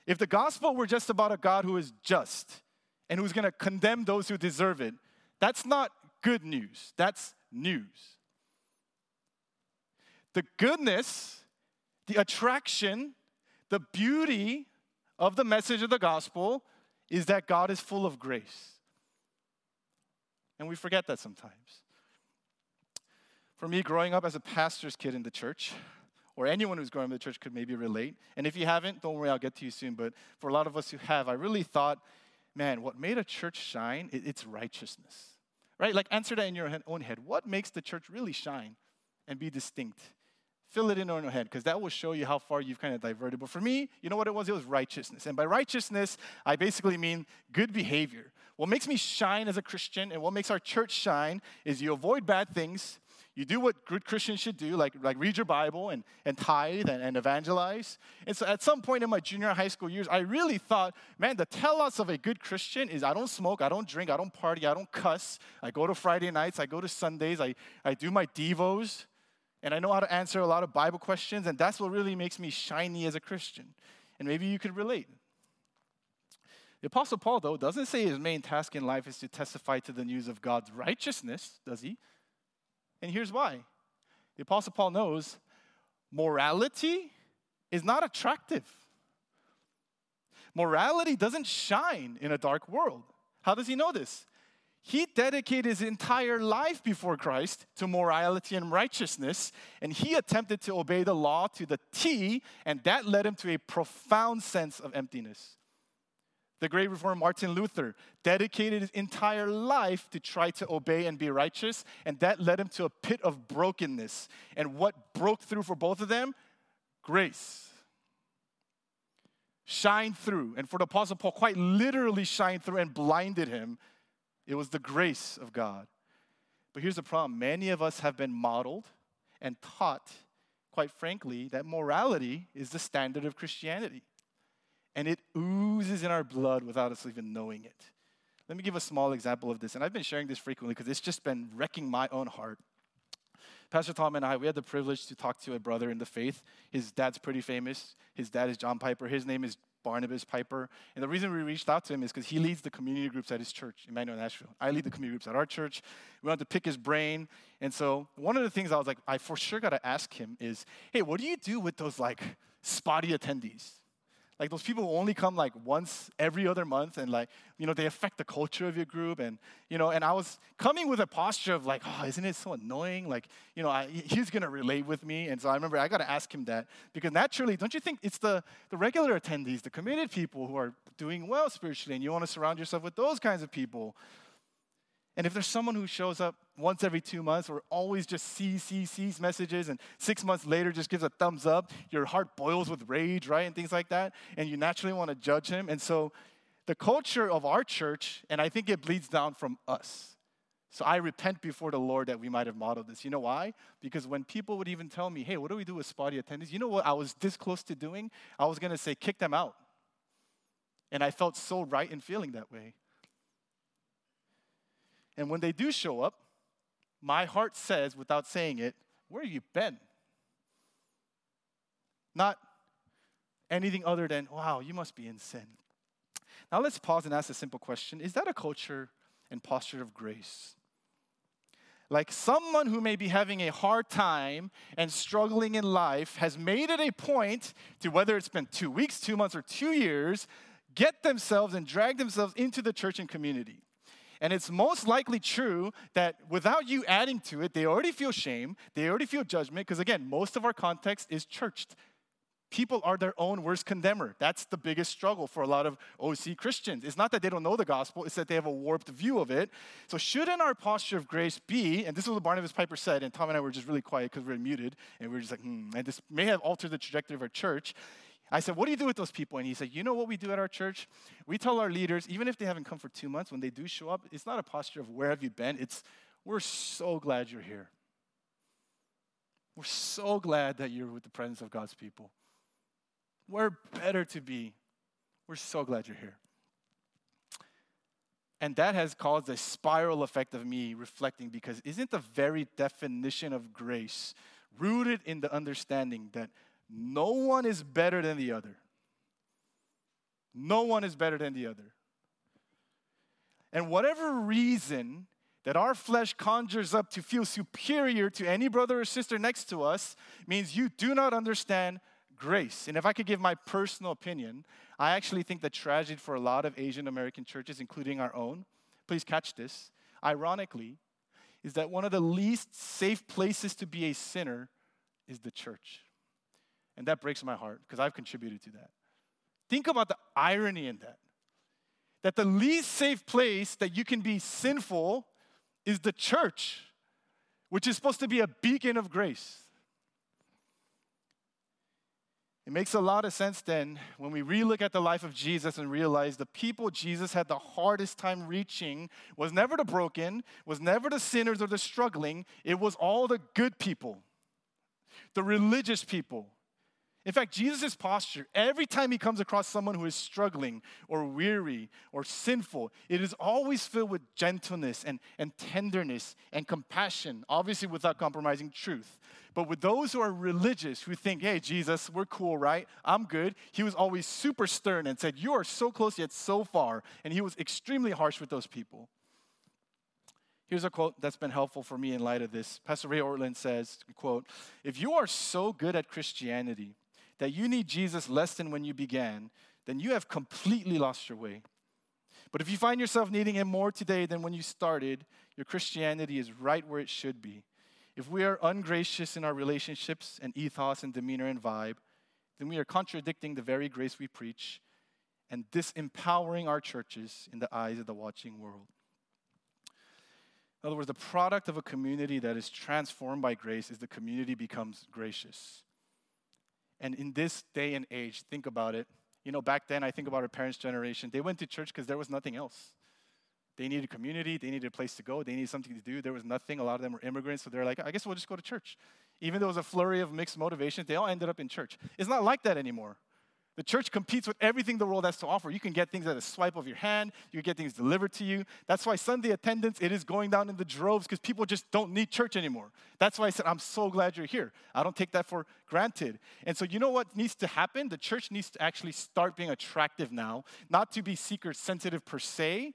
[0.05, 2.61] If the gospel were just about a God who is just
[3.09, 4.93] and who's going to condemn those who deserve it,
[5.39, 5.91] that's not
[6.23, 6.93] good news.
[6.97, 8.17] That's news.
[10.33, 11.41] The goodness,
[12.07, 13.13] the attraction,
[13.69, 14.67] the beauty
[15.19, 16.63] of the message of the gospel
[17.09, 18.71] is that God is full of grace.
[20.59, 21.81] And we forget that sometimes.
[23.57, 25.73] For me, growing up as a pastor's kid in the church,
[26.35, 28.15] or anyone who's growing up in the church could maybe relate.
[28.35, 29.95] And if you haven't, don't worry, I'll get to you soon.
[29.95, 31.99] But for a lot of us who have, I really thought,
[32.55, 34.09] man, what made a church shine?
[34.11, 35.37] It's righteousness,
[35.79, 35.95] right?
[35.95, 37.19] Like, answer that in your own head.
[37.25, 38.75] What makes the church really shine
[39.27, 39.99] and be distinct?
[40.69, 42.93] Fill it in on your head because that will show you how far you've kind
[42.93, 43.39] of diverted.
[43.39, 44.49] But for me, you know what it was?
[44.49, 45.25] It was righteousness.
[45.25, 48.31] And by righteousness, I basically mean good behavior.
[48.57, 51.93] What makes me shine as a Christian and what makes our church shine is you
[51.93, 52.99] avoid bad things,
[53.37, 56.89] you do what good Christians should do, like, like read your Bible and, and tithe
[56.89, 57.99] and, and evangelize.
[58.25, 61.37] And so at some point in my junior high school years, I really thought, man,
[61.37, 64.33] the telos of a good Christian is I don't smoke, I don't drink, I don't
[64.33, 65.37] party, I don't cuss.
[65.61, 67.53] I go to Friday nights, I go to Sundays, I,
[67.85, 69.05] I do my Devos,
[69.67, 72.15] and I know how to answer a lot of Bible questions, and that's what really
[72.15, 73.65] makes me shiny as a Christian.
[74.17, 75.07] And maybe you could relate.
[76.79, 79.91] The Apostle Paul, though, doesn't say his main task in life is to testify to
[79.91, 81.97] the news of God's righteousness, does he?
[83.01, 83.59] And here's why
[84.37, 85.35] the Apostle Paul knows
[86.13, 87.11] morality
[87.69, 88.63] is not attractive.
[90.55, 93.03] Morality doesn't shine in a dark world.
[93.41, 94.25] How does he know this?
[94.87, 100.79] He dedicated his entire life before Christ to morality and righteousness, and he attempted to
[100.79, 104.95] obey the law to the T, and that led him to a profound sense of
[104.95, 105.57] emptiness.
[106.61, 111.29] The great reformer Martin Luther dedicated his entire life to try to obey and be
[111.29, 114.29] righteous, and that led him to a pit of brokenness.
[114.55, 116.33] And what broke through for both of them?
[117.03, 117.67] Grace.
[119.65, 120.55] Shined through.
[120.55, 123.77] And for the Apostle Paul, quite literally shined through and blinded him.
[124.47, 125.87] It was the grace of God.
[126.73, 128.85] But here's the problem many of us have been modeled
[129.41, 130.11] and taught,
[130.71, 134.03] quite frankly, that morality is the standard of Christianity
[134.97, 137.83] and it oozes in our blood without us even knowing it.
[138.49, 140.89] Let me give a small example of this, and I've been sharing this frequently because
[140.89, 142.57] it's just been wrecking my own heart.
[143.69, 146.05] Pastor Tom and I, we had the privilege to talk to a brother in the
[146.05, 146.41] faith.
[146.71, 147.95] His dad's pretty famous.
[148.15, 149.07] His dad is John Piper.
[149.07, 150.69] His name is Barnabas Piper.
[150.95, 153.31] And the reason we reached out to him is because he leads the community groups
[153.31, 154.55] at his church, Immanuel Nashville.
[154.59, 155.81] I lead the community groups at our church.
[156.21, 157.27] We wanted to pick his brain.
[157.61, 160.13] And so one of the things I was like, I for sure got to ask
[160.13, 162.21] him is, hey, what do you do with those like
[162.61, 163.71] spotty attendees?
[164.39, 167.73] Like those people who only come like once every other month and like, you know,
[167.73, 169.17] they affect the culture of your group.
[169.17, 172.35] And, you know, and I was coming with a posture of like, oh, isn't it
[172.35, 173.09] so annoying?
[173.09, 175.27] Like, you know, I, he's going to relate with me.
[175.27, 177.97] And so I remember I got to ask him that because naturally, don't you think
[178.03, 182.11] it's the, the regular attendees, the committed people who are doing well spiritually and you
[182.11, 183.95] want to surround yourself with those kinds of people
[185.17, 188.61] and if there's someone who shows up once every two months or always just sees,
[188.61, 192.69] sees, sees messages and six months later just gives a thumbs up, your heart boils
[192.69, 193.47] with rage, right?
[193.47, 194.13] And things like that.
[194.37, 195.69] And you naturally want to judge him.
[195.69, 196.11] And so
[196.67, 200.17] the culture of our church, and I think it bleeds down from us.
[200.69, 203.03] So I repent before the Lord that we might have modeled this.
[203.03, 203.55] You know why?
[203.81, 206.53] Because when people would even tell me, hey, what do we do with spotty attendance?
[206.53, 208.11] You know what I was this close to doing?
[208.37, 209.55] I was going to say, kick them out.
[210.91, 212.75] And I felt so right in feeling that way.
[215.17, 216.13] And when they do show up,
[217.01, 218.75] my heart says, without saying it,
[219.09, 219.77] Where have you been?
[222.15, 222.37] Not
[223.49, 225.47] anything other than, Wow, you must be in sin.
[226.51, 228.89] Now let's pause and ask a simple question Is that a culture
[229.31, 230.55] and posture of grace?
[231.89, 236.69] Like someone who may be having a hard time and struggling in life has made
[236.69, 240.27] it a point to, whether it's been two weeks, two months, or two years,
[240.75, 243.61] get themselves and drag themselves into the church and community.
[244.21, 248.55] And it's most likely true that without you adding to it, they already feel shame,
[248.75, 251.75] they already feel judgment, because again, most of our context is churched.
[252.49, 254.15] People are their own worst condemner.
[254.19, 256.85] That's the biggest struggle for a lot of OC Christians.
[256.85, 259.19] It's not that they don't know the gospel, it's that they have a warped view
[259.19, 259.49] of it.
[259.87, 263.13] So, shouldn't our posture of grace be, and this is what Barnabas Piper said, and
[263.13, 265.31] Tom and I were just really quiet because we are muted, and we are just
[265.31, 267.73] like, hmm, and this may have altered the trajectory of our church.
[268.31, 269.37] I said, What do you do with those people?
[269.37, 270.87] And he said, You know what we do at our church?
[271.25, 273.67] We tell our leaders, even if they haven't come for two months, when they do
[273.67, 275.57] show up, it's not a posture of where have you been?
[275.59, 275.83] It's
[276.25, 277.69] we're so glad you're here.
[279.55, 282.11] We're so glad that you're with the presence of God's people.
[283.29, 284.53] We're better to be.
[285.27, 286.17] We're so glad you're here.
[288.39, 293.33] And that has caused a spiral effect of me reflecting because isn't the very definition
[293.33, 294.13] of grace
[294.59, 296.29] rooted in the understanding that
[296.69, 298.57] no one is better than the other?
[300.33, 301.73] No one is better than the other.
[303.51, 305.07] And whatever reason
[305.45, 309.63] that our flesh conjures up to feel superior to any brother or sister next to
[309.63, 309.95] us
[310.27, 311.79] means you do not understand
[312.17, 312.67] grace.
[312.67, 314.43] And if I could give my personal opinion,
[314.77, 318.45] I actually think the tragedy for a lot of Asian American churches, including our own,
[318.87, 319.71] please catch this,
[320.03, 320.77] ironically,
[321.43, 324.49] is that one of the least safe places to be a sinner
[325.07, 325.83] is the church.
[326.77, 328.69] And that breaks my heart because I've contributed to that.
[329.49, 330.99] Think about the irony in that.
[332.03, 335.07] That the least safe place that you can be sinful
[335.65, 336.61] is the church,
[337.49, 339.43] which is supposed to be a beacon of grace.
[342.45, 345.57] It makes a lot of sense then when we relook at the life of Jesus
[345.57, 350.61] and realize the people Jesus had the hardest time reaching was never the broken, was
[350.61, 353.97] never the sinners or the struggling, it was all the good people,
[355.13, 356.27] the religious people.
[357.07, 361.69] In fact, Jesus' posture, every time he comes across someone who is struggling or weary
[361.93, 367.97] or sinful, it is always filled with gentleness and, and tenderness and compassion, obviously without
[367.97, 368.97] compromising truth.
[369.33, 372.67] But with those who are religious, who think, hey, Jesus, we're cool, right?
[372.83, 376.43] I'm good, he was always super stern and said, You are so close yet so
[376.43, 376.83] far.
[377.05, 378.89] And he was extremely harsh with those people.
[380.47, 382.59] Here's a quote that's been helpful for me in light of this.
[382.65, 384.25] Pastor Ray Ortlund says, quote,
[384.65, 386.75] If you are so good at Christianity
[387.19, 389.29] that you need Jesus less than when you began,
[389.65, 391.41] then you have completely lost your way.
[392.31, 396.19] But if you find yourself needing him more today than when you started, your Christianity
[396.19, 397.43] is right where it should be.
[397.95, 401.77] If we are ungracious in our relationships and ethos and demeanor and vibe,
[402.37, 404.61] then we are contradicting the very grace we preach
[405.29, 408.67] and disempowering our churches in the eyes of the watching world.
[410.63, 413.87] In other words, the product of a community that is transformed by grace is the
[413.87, 415.63] community becomes gracious.
[416.79, 418.87] And in this day and age, think about it.
[419.25, 421.09] You know, back then, I think about our parents' generation.
[421.11, 422.73] They went to church because there was nothing else.
[423.57, 426.01] They needed community, they needed a place to go, they needed something to do.
[426.01, 426.59] There was nothing.
[426.59, 428.41] A lot of them were immigrants, so they're like, I guess we'll just go to
[428.41, 428.77] church.
[429.19, 431.79] Even though it was a flurry of mixed motivations, they all ended up in church.
[431.97, 432.97] It's not like that anymore.
[433.57, 435.49] The church competes with everything the world has to offer.
[435.49, 438.13] You can get things at a swipe of your hand, you can get things delivered
[438.13, 438.45] to you.
[438.67, 441.91] That's why Sunday attendance, it is going down in the droves because people just don't
[441.91, 442.71] need church anymore.
[442.99, 444.53] That's why I said, I'm so glad you're here.
[444.75, 446.19] I don't take that for granted.
[446.45, 447.89] And so, you know what needs to happen?
[447.89, 452.19] The church needs to actually start being attractive now, not to be seeker sensitive per
[452.19, 452.73] se,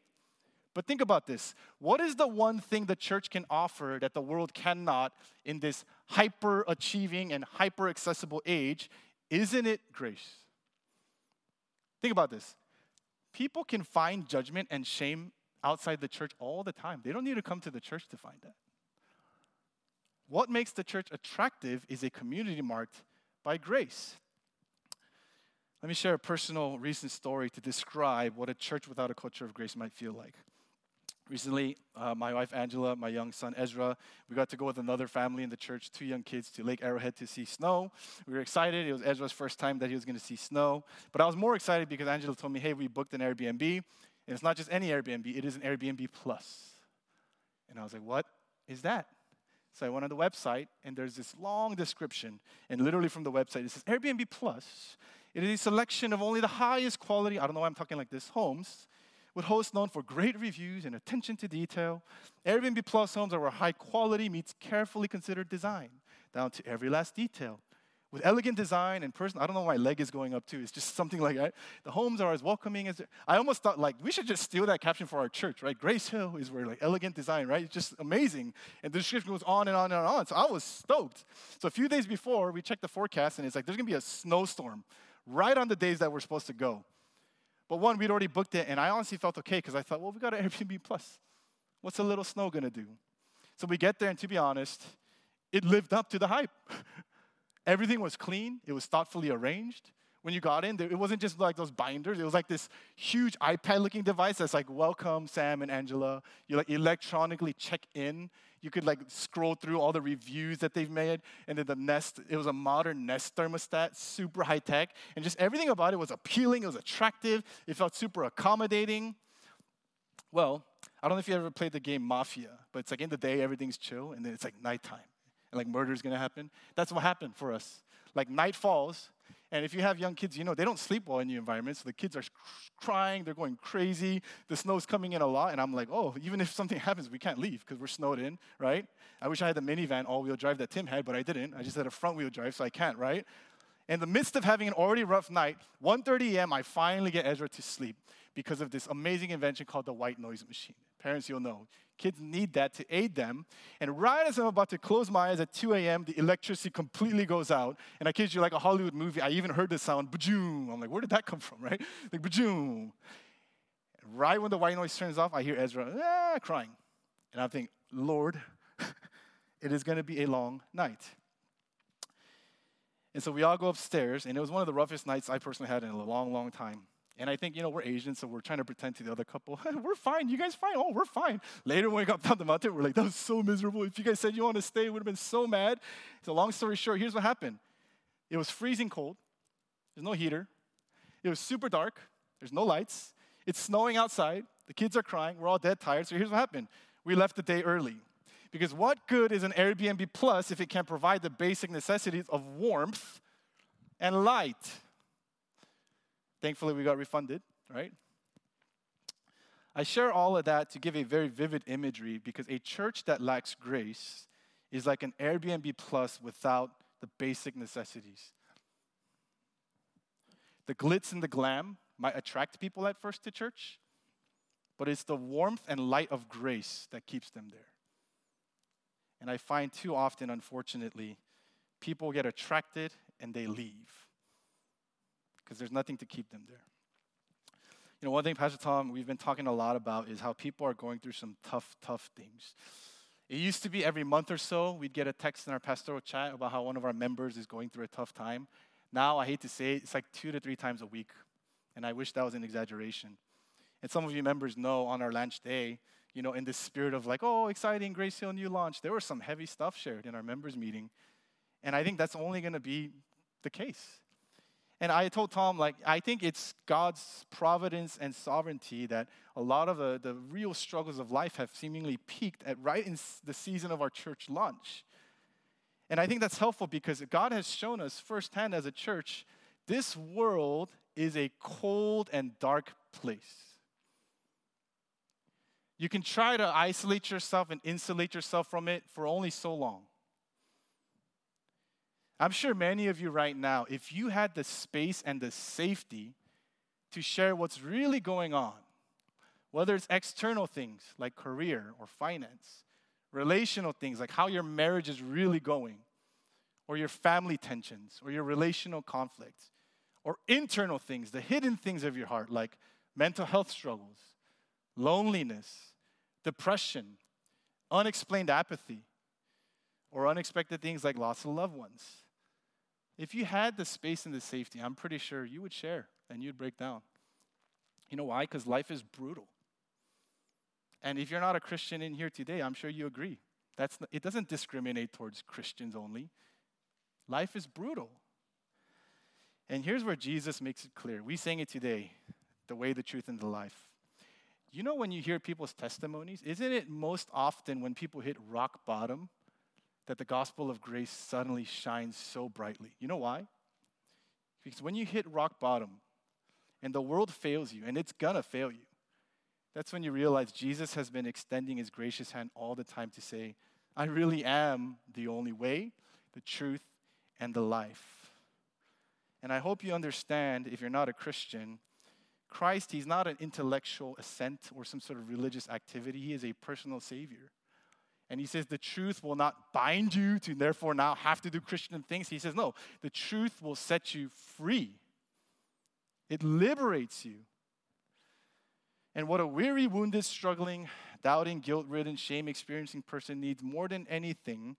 [0.75, 1.55] but think about this.
[1.79, 5.13] What is the one thing the church can offer that the world cannot
[5.45, 8.91] in this hyper achieving and hyper accessible age?
[9.31, 10.39] Isn't it grace?
[12.03, 12.57] Think about this.
[13.33, 15.33] People can find judgment and shame
[15.65, 17.01] outside the church all the time.
[17.05, 18.55] They don't need to come to the church to find that.
[20.29, 23.03] What makes the church attractive is a community marked
[23.45, 24.17] by grace.
[25.83, 29.45] Let me share a personal recent story to describe what a church without a culture
[29.45, 30.35] of grace might feel like.
[31.33, 33.97] Recently, uh, my wife Angela, my young son Ezra,
[34.29, 36.81] we got to go with another family in the church, two young kids, to Lake
[36.83, 37.91] Arrowhead to see snow.
[38.27, 38.87] We were excited.
[38.87, 40.85] It was Ezra's first time that he was going to see snow.
[41.11, 43.63] But I was more excited because Angela told me, hey, we booked an Airbnb.
[43.63, 43.83] And
[44.29, 46.73] it's not just any Airbnb, it is an Airbnb Plus.
[47.71, 48.27] And I was like, what
[48.69, 49.07] is that?
[49.73, 52.41] So I went on the website, and there's this long description.
[52.69, 54.99] And literally from the website, it says Airbnb Plus.
[55.33, 57.97] It is a selection of only the highest quality, I don't know why I'm talking
[57.97, 58.87] like this, homes
[59.35, 62.03] with hosts known for great reviews and attention to detail.
[62.47, 65.89] Airbnb Plus homes are where high quality meets carefully considered design,
[66.35, 67.61] down to every last detail.
[68.13, 70.61] With elegant design and person, I don't know why my leg is going up too.
[70.61, 71.55] It's just something like that.
[71.85, 73.01] The homes are as welcoming as.
[73.27, 75.79] I almost thought like we should just steal that caption for our church, right?
[75.79, 77.65] Grace Hill is where like elegant design, right?
[77.65, 78.53] It's just amazing.
[78.83, 80.27] And the description goes on and on and on.
[80.27, 81.25] So I was stoked.
[81.59, 83.95] So a few days before, we checked the forecast and it's like there's gonna be
[83.95, 84.85] a snowstorm
[85.27, 86.85] right on the days that we're supposed to go.
[87.73, 90.13] But one, we'd already booked it, and I honestly felt okay because I thought, well,
[90.13, 91.19] we got an Airbnb Plus.
[91.81, 92.85] What's a little snow gonna do?
[93.57, 94.85] So we get there, and to be honest,
[95.53, 96.51] it lived up to the hype.
[97.67, 99.91] Everything was clean, it was thoughtfully arranged.
[100.21, 103.39] When you got in, it wasn't just like those binders, it was like this huge
[103.39, 106.23] iPad looking device that's like, welcome, Sam and Angela.
[106.49, 108.29] You like electronically check in
[108.63, 111.21] you could like scroll through all the reviews that they've made.
[111.49, 114.91] And then the Nest, it was a modern Nest thermostat, super high tech.
[115.17, 119.17] And just everything about it was appealing, it was attractive, it felt super accommodating.
[120.31, 120.65] Well,
[121.03, 123.17] I don't know if you ever played the game Mafia, but it's like in the
[123.17, 125.01] day, everything's chill, and then it's like nighttime,
[125.51, 126.49] and like murder's gonna happen.
[126.75, 127.83] That's what happened for us.
[128.15, 129.11] Like night falls,
[129.53, 131.77] And if you have young kids, you know they don't sleep well in new environment.
[131.77, 132.23] So the kids are
[132.81, 134.23] crying, they're going crazy.
[134.49, 137.19] The snow's coming in a lot, and I'm like, oh, even if something happens, we
[137.19, 138.87] can't leave because we're snowed in, right?
[139.21, 141.55] I wish I had the minivan all-wheel drive that Tim had, but I didn't.
[141.55, 143.27] I just had a front-wheel drive, so I can't, right?
[143.89, 147.49] In the midst of having an already rough night, 1:30 a.m., I finally get Ezra
[147.51, 147.97] to sleep
[148.35, 150.77] because of this amazing invention called the white noise machine.
[150.99, 151.67] Parents, you'll know.
[152.03, 153.47] Kids need that to aid them.
[153.81, 157.25] And right as I'm about to close my eyes at 2 a.m., the electricity completely
[157.25, 157.79] goes out.
[158.01, 160.73] And I kid you, like a Hollywood movie, I even heard the sound, bajoom.
[160.73, 161.81] I'm like, where did that come from, right?
[162.13, 162.91] Like, bajoom.
[164.13, 166.71] Right when the white noise turns off, I hear Ezra ah, crying.
[167.33, 168.41] And I think, Lord,
[169.63, 171.03] it is going to be a long night.
[173.15, 175.39] And so we all go upstairs, and it was one of the roughest nights I
[175.39, 176.81] personally had in a long, long time.
[177.19, 179.25] And I think, you know, we're Asian, so we're trying to pretend to the other
[179.25, 180.29] couple, hey, we're fine.
[180.29, 180.75] You guys fine?
[180.77, 181.41] Oh, we're fine.
[181.65, 183.83] Later, when we got down the mountain, we're like, that was so miserable.
[183.83, 185.79] If you guys said you want to stay, we would have been so mad.
[186.25, 187.59] So, long story short, here's what happened
[188.31, 189.17] it was freezing cold.
[189.95, 190.49] There's no heater.
[191.23, 192.01] It was super dark.
[192.41, 193.13] There's no lights.
[193.47, 194.45] It's snowing outside.
[194.67, 195.37] The kids are crying.
[195.39, 196.09] We're all dead tired.
[196.09, 196.69] So, here's what happened
[197.05, 197.97] we left the day early.
[198.53, 202.47] Because what good is an Airbnb Plus if it can't provide the basic necessities of
[202.47, 203.21] warmth
[203.99, 204.71] and light?
[206.43, 207.41] Thankfully, we got refunded,
[207.73, 207.93] right?
[209.77, 213.23] I share all of that to give a very vivid imagery because a church that
[213.23, 214.27] lacks grace
[214.73, 216.71] is like an Airbnb Plus without
[217.01, 218.33] the basic necessities.
[220.67, 223.79] The glitz and the glam might attract people at first to church,
[224.79, 227.71] but it's the warmth and light of grace that keeps them there.
[229.21, 231.19] And I find too often, unfortunately,
[231.81, 234.03] people get attracted and they leave
[235.45, 236.61] because there's nothing to keep them there.
[238.01, 240.67] You know, one thing, Pastor Tom, we've been talking a lot about is how people
[240.67, 242.55] are going through some tough, tough things.
[243.29, 246.01] It used to be every month or so, we'd get a text in our pastoral
[246.01, 248.49] chat about how one of our members is going through a tough time.
[248.93, 251.11] Now, I hate to say it, it's like two to three times a week.
[251.77, 253.17] And I wish that was an exaggeration.
[253.81, 255.79] And some of you members know on our launch day,
[256.13, 259.05] you know, in the spirit of like, oh, exciting, Grace Hill new launch, there was
[259.05, 260.91] some heavy stuff shared in our members meeting.
[261.63, 262.91] And I think that's only going to be
[263.43, 263.87] the case.
[264.83, 269.07] And I told Tom, like, I think it's God's providence and sovereignty that
[269.37, 272.99] a lot of the, the real struggles of life have seemingly peaked at right in
[273.25, 274.85] the season of our church launch.
[275.89, 279.25] And I think that's helpful because God has shown us firsthand as a church
[279.69, 283.21] this world is a cold and dark place.
[285.79, 289.83] You can try to isolate yourself and insulate yourself from it for only so long.
[292.23, 296.15] I'm sure many of you right now, if you had the space and the safety
[296.93, 298.53] to share what's really going on,
[299.51, 302.63] whether it's external things like career or finance,
[303.11, 305.79] relational things like how your marriage is really going,
[306.69, 309.51] or your family tensions, or your relational conflicts,
[310.05, 312.57] or internal things, the hidden things of your heart like
[312.95, 313.99] mental health struggles,
[314.77, 315.73] loneliness,
[316.23, 316.99] depression,
[317.69, 318.85] unexplained apathy,
[319.91, 322.02] or unexpected things like loss of loved ones.
[322.99, 326.23] If you had the space and the safety, I'm pretty sure you would share and
[326.23, 326.83] you'd break down.
[327.91, 328.25] You know why?
[328.25, 329.27] Because life is brutal.
[330.83, 333.19] And if you're not a Christian in here today, I'm sure you agree.
[333.57, 336.09] That's it doesn't discriminate towards Christians only.
[337.09, 337.91] Life is brutal.
[339.49, 341.03] And here's where Jesus makes it clear.
[341.03, 341.93] We sang it today
[342.49, 343.67] the way, the truth, and the life.
[344.51, 348.65] You know, when you hear people's testimonies, isn't it most often when people hit rock
[348.67, 349.09] bottom
[349.87, 352.73] that the gospel of grace suddenly shines so brightly.
[352.79, 353.27] You know why?
[354.45, 355.81] Because when you hit rock bottom
[356.63, 358.67] and the world fails you, and it's gonna fail you,
[359.55, 363.01] that's when you realize Jesus has been extending his gracious hand all the time to
[363.01, 363.35] say,
[363.77, 365.73] I really am the only way,
[366.13, 366.63] the truth,
[367.21, 368.13] and the life.
[369.23, 371.59] And I hope you understand, if you're not a Christian,
[372.29, 376.01] Christ, he's not an intellectual assent or some sort of religious activity.
[376.01, 377.31] He is a personal Savior.
[378.13, 381.41] And he says the truth will not bind you to therefore now have to do
[381.41, 382.11] Christian things.
[382.11, 382.53] He says, no,
[382.83, 384.73] the truth will set you free,
[386.11, 387.15] it liberates you.
[388.95, 390.69] And what a weary, wounded, struggling,
[391.03, 394.57] doubting, guilt ridden, shame experiencing person needs more than anything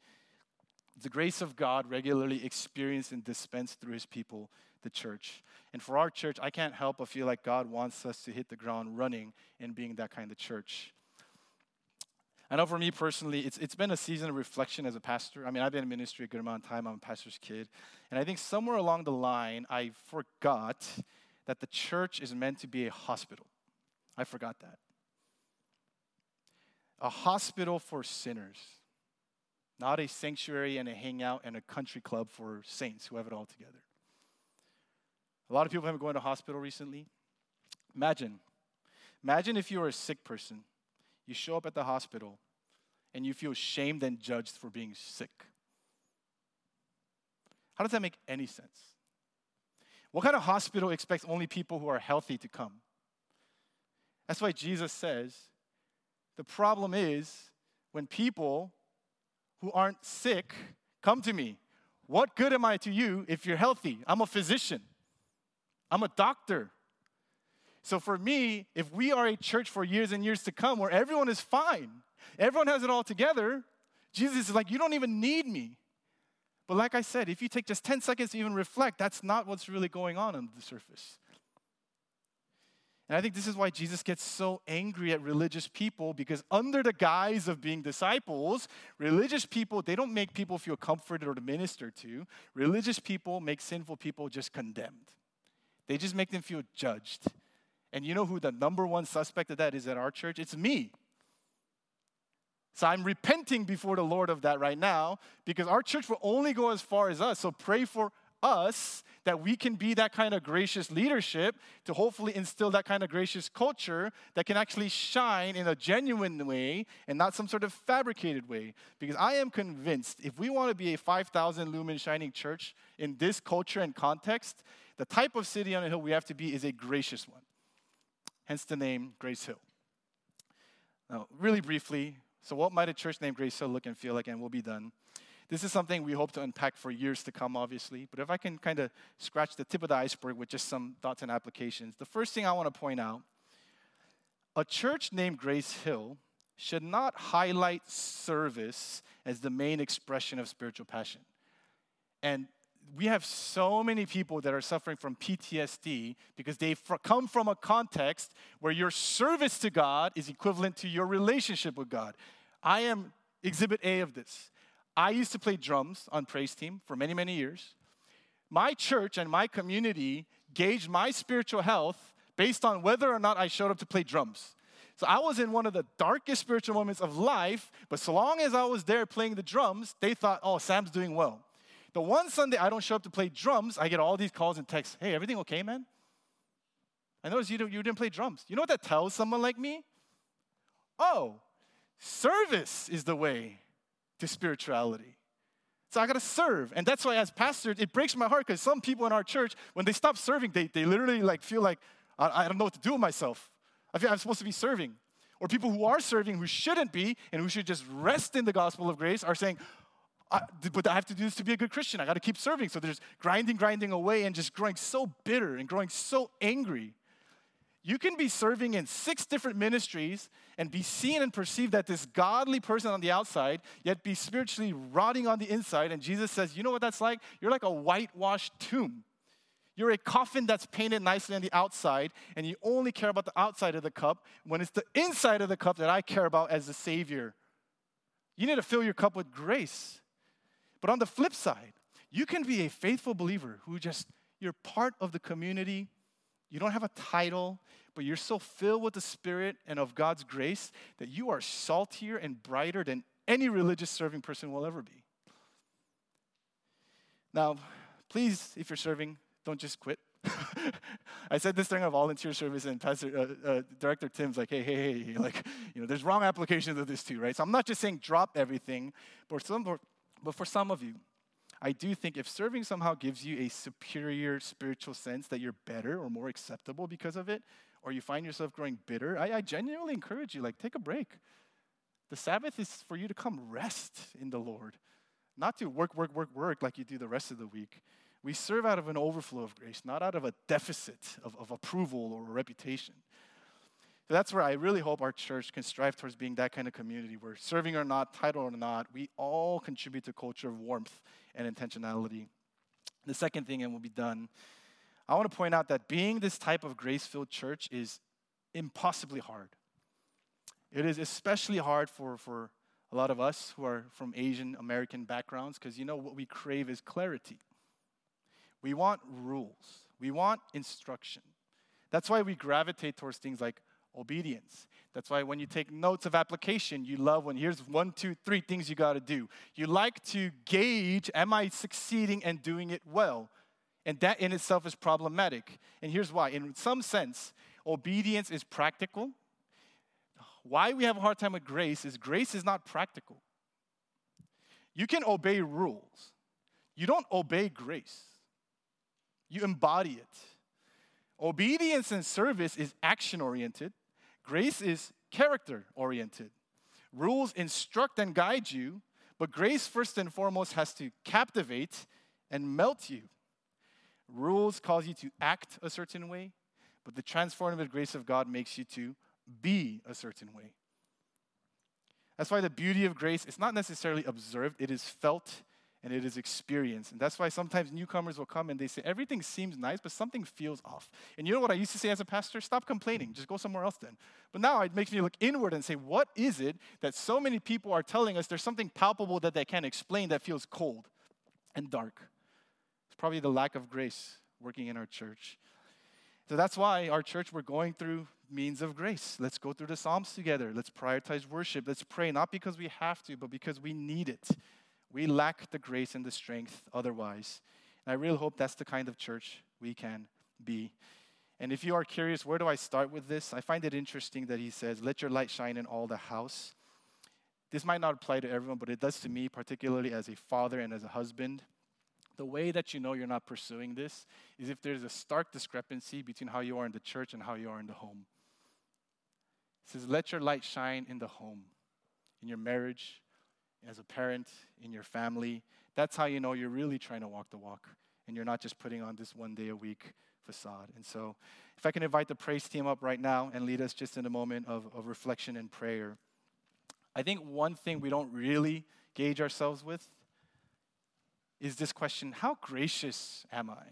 [1.03, 4.49] the grace of God regularly experienced and dispensed through his people,
[4.81, 5.43] the church.
[5.73, 8.49] And for our church, I can't help but feel like God wants us to hit
[8.49, 10.91] the ground running and being that kind of church.
[12.53, 15.47] I know for me personally, it's, it's been a season of reflection as a pastor.
[15.47, 16.85] I mean, I've been in ministry a good amount of time.
[16.85, 17.67] I'm a pastor's kid.
[18.11, 20.87] And I think somewhere along the line, I forgot
[21.47, 23.47] that the church is meant to be a hospital.
[24.19, 24.77] I forgot that.
[27.01, 28.59] A hospital for sinners,
[29.79, 33.33] not a sanctuary and a hangout and a country club for saints who have it
[33.33, 33.81] all together.
[35.49, 37.07] A lot of people have been going to hospital recently.
[37.95, 38.35] Imagine,
[39.23, 40.59] imagine if you were a sick person,
[41.25, 42.37] you show up at the hospital,
[43.13, 45.45] and you feel shamed and judged for being sick.
[47.75, 48.93] How does that make any sense?
[50.11, 52.73] What kind of hospital expects only people who are healthy to come?
[54.27, 55.35] That's why Jesus says
[56.37, 57.51] the problem is
[57.91, 58.71] when people
[59.61, 60.53] who aren't sick
[61.01, 61.57] come to me.
[62.07, 63.99] What good am I to you if you're healthy?
[64.07, 64.81] I'm a physician,
[65.89, 66.71] I'm a doctor.
[67.85, 70.89] So, for me, if we are a church for years and years to come where
[70.89, 71.89] everyone is fine,
[72.37, 73.63] everyone has it all together,
[74.11, 75.77] Jesus is like, You don't even need me.
[76.67, 79.47] But, like I said, if you take just 10 seconds to even reflect, that's not
[79.47, 81.17] what's really going on under the surface.
[83.09, 86.81] And I think this is why Jesus gets so angry at religious people because, under
[86.81, 91.41] the guise of being disciples, religious people, they don't make people feel comforted or to
[91.41, 92.25] minister to.
[92.53, 95.11] Religious people make sinful people just condemned,
[95.87, 97.27] they just make them feel judged.
[97.91, 100.39] And you know who the number one suspect of that is at our church?
[100.39, 100.89] It's me.
[102.73, 106.53] So I'm repenting before the Lord of that right now because our church will only
[106.53, 107.39] go as far as us.
[107.39, 108.11] So pray for
[108.41, 111.55] us that we can be that kind of gracious leadership
[111.85, 116.45] to hopefully instill that kind of gracious culture that can actually shine in a genuine
[116.45, 118.73] way and not some sort of fabricated way.
[118.99, 123.15] Because I am convinced if we want to be a 5,000 lumen shining church in
[123.17, 124.63] this culture and context,
[124.97, 127.41] the type of city on a hill we have to be is a gracious one.
[128.45, 129.59] Hence the name Grace Hill.
[131.09, 134.27] Now, really briefly, so what might a church named Grace Hill look and feel like?
[134.27, 134.91] And we'll be done.
[135.49, 138.07] This is something we hope to unpack for years to come, obviously.
[138.09, 140.95] But if I can kind of scratch the tip of the iceberg with just some
[141.01, 143.21] thoughts and applications, the first thing I want to point out
[144.55, 146.17] a church named Grace Hill
[146.57, 151.21] should not highlight service as the main expression of spiritual passion.
[152.21, 152.47] And
[152.95, 157.55] we have so many people that are suffering from PTSD because they come from a
[157.55, 162.15] context where your service to God is equivalent to your relationship with God.
[162.61, 164.51] I am exhibit A of this.
[164.95, 167.73] I used to play drums on praise team for many, many years.
[168.49, 173.47] My church and my community gauged my spiritual health based on whether or not I
[173.47, 174.55] showed up to play drums.
[174.95, 178.39] So I was in one of the darkest spiritual moments of life, but so long
[178.39, 181.39] as I was there playing the drums, they thought, oh, Sam's doing well.
[181.93, 184.57] The one Sunday I don't show up to play drums, I get all these calls
[184.57, 184.97] and texts.
[184.99, 185.85] Hey, everything okay, man?
[187.23, 188.43] I noticed you, you didn't play drums.
[188.47, 189.83] You know what that tells someone like me?
[190.99, 191.35] Oh,
[191.99, 193.59] service is the way
[194.19, 195.17] to spirituality.
[195.91, 196.73] So I gotta serve.
[196.75, 199.53] And that's why as pastor, it breaks my heart because some people in our church,
[199.73, 201.79] when they stop serving, they, they literally like feel like,
[202.17, 203.51] I, I don't know what to do with myself.
[203.93, 204.95] I feel I'm supposed to be serving.
[205.39, 208.53] Or people who are serving who shouldn't be and who should just rest in the
[208.53, 209.59] gospel of grace are saying,
[210.33, 210.41] I,
[210.73, 212.01] but I have to do this to be a good Christian.
[212.01, 212.69] I got to keep serving.
[212.69, 216.95] So there's grinding, grinding away, and just growing so bitter and growing so angry.
[217.83, 222.05] You can be serving in six different ministries and be seen and perceived that this
[222.07, 225.91] godly person on the outside, yet be spiritually rotting on the inside.
[225.91, 227.19] And Jesus says, You know what that's like?
[227.39, 229.03] You're like a whitewashed tomb.
[229.75, 233.33] You're a coffin that's painted nicely on the outside, and you only care about the
[233.35, 236.51] outside of the cup when it's the inside of the cup that I care about
[236.51, 237.33] as the Savior.
[238.37, 239.99] You need to fill your cup with grace.
[240.83, 241.71] But on the flip side,
[242.11, 244.05] you can be a faithful believer who just,
[244.41, 245.87] you're part of the community.
[246.51, 247.61] You don't have a title,
[247.95, 252.17] but you're so filled with the Spirit and of God's grace that you are saltier
[252.17, 255.05] and brighter than any religious serving person will ever be.
[257.33, 257.55] Now,
[258.09, 259.15] please, if you're serving,
[259.45, 259.99] don't just quit.
[261.31, 264.63] I said this during a volunteer service, and Pastor uh, uh, Director Tim's like, "Hey,
[264.63, 267.65] hey, hey, like, you know, there's wrong applications of this too, right?" So I'm not
[267.65, 268.93] just saying drop everything,
[269.27, 269.63] but some,
[270.23, 270.95] but for some of you,
[271.61, 275.97] I do think if serving somehow gives you a superior spiritual sense that you're better
[275.97, 277.43] or more acceptable because of it,
[277.83, 281.07] or you find yourself growing bitter, I, I genuinely encourage you, like, take a break.
[282.09, 284.77] The Sabbath is for you to come rest in the Lord,
[285.37, 287.81] not to work, work, work, work like you do the rest of the week.
[288.23, 291.51] We serve out of an overflow of grace, not out of a deficit of, of
[291.51, 292.95] approval or a reputation.
[294.07, 296.73] So that's where I really hope our church can strive towards being that kind of
[296.73, 300.59] community where serving or not, title or not, we all contribute to a culture of
[300.59, 301.01] warmth
[301.35, 302.27] and intentionality.
[303.05, 304.27] The second thing, and we'll be done,
[305.07, 307.99] I want to point out that being this type of grace filled church is
[308.53, 309.49] impossibly hard.
[310.71, 312.49] It is especially hard for, for
[312.91, 316.25] a lot of us who are from Asian American backgrounds because you know what we
[316.25, 317.37] crave is clarity.
[318.61, 321.21] We want rules, we want instruction.
[321.89, 323.61] That's why we gravitate towards things like
[323.97, 324.67] obedience.
[324.93, 328.41] That's why when you take notes of application, you love when here's one, two, three
[328.41, 329.27] things you got to do.
[329.55, 333.29] You like to gauge, am I succeeding and doing it well?
[333.85, 335.57] And that in itself is problematic.
[335.81, 336.29] And here's why.
[336.29, 337.33] In some sense,
[337.65, 339.09] obedience is practical.
[340.43, 343.17] Why we have a hard time with grace is grace is not practical.
[344.75, 346.11] You can obey rules,
[346.75, 348.01] you don't obey grace,
[349.29, 350.17] you embody it.
[351.21, 353.71] Obedience and service is action oriented,
[354.23, 356.31] grace is character oriented.
[356.91, 358.81] Rules instruct and guide you,
[359.17, 361.85] but grace, first and foremost, has to captivate
[362.29, 363.03] and melt you.
[364.07, 366.31] Rules cause you to act a certain way,
[366.83, 368.95] but the transformative grace of God makes you to
[369.41, 370.53] be a certain way.
[372.17, 375.41] That's why the beauty of grace is not necessarily observed, it is felt
[375.83, 376.91] and it is experience.
[376.91, 380.23] And that's why sometimes newcomers will come and they say, Everything seems nice, but something
[380.23, 380.89] feels off.
[381.17, 382.39] And you know what I used to say as a pastor?
[382.39, 383.97] Stop complaining, just go somewhere else then.
[384.31, 387.39] But now it makes me look inward and say, What is it that so many
[387.39, 390.87] people are telling us there's something palpable that they can't explain that feels cold
[391.53, 392.01] and dark?
[392.87, 395.37] It's probably the lack of grace working in our church.
[396.29, 399.17] So that's why our church, we're going through means of grace.
[399.19, 400.51] Let's go through the Psalms together.
[400.55, 401.67] Let's prioritize worship.
[401.67, 404.29] Let's pray, not because we have to, but because we need it.
[404.93, 407.41] We lack the grace and the strength otherwise.
[407.85, 410.05] And I really hope that's the kind of church we can
[410.43, 410.71] be.
[411.39, 413.33] And if you are curious, where do I start with this?
[413.33, 416.53] I find it interesting that he says, Let your light shine in all the house.
[417.51, 420.59] This might not apply to everyone, but it does to me, particularly as a father
[420.59, 421.43] and as a husband.
[422.17, 424.05] The way that you know you're not pursuing this
[424.39, 427.33] is if there's a stark discrepancy between how you are in the church and how
[427.33, 428.05] you are in the home.
[429.65, 431.41] It says, Let your light shine in the home,
[432.21, 433.01] in your marriage,
[433.69, 434.27] as a parent,
[434.63, 435.43] in your family.
[435.75, 437.69] That's how you know you're really trying to walk the walk
[438.07, 439.93] and you're not just putting on this one day a week
[440.25, 440.69] facade.
[440.75, 441.15] And so,
[441.57, 444.05] if I can invite the praise team up right now and lead us just in
[444.05, 445.97] a moment of, of reflection and prayer.
[446.95, 449.87] I think one thing we don't really gauge ourselves with
[451.39, 453.63] is this question How gracious am I?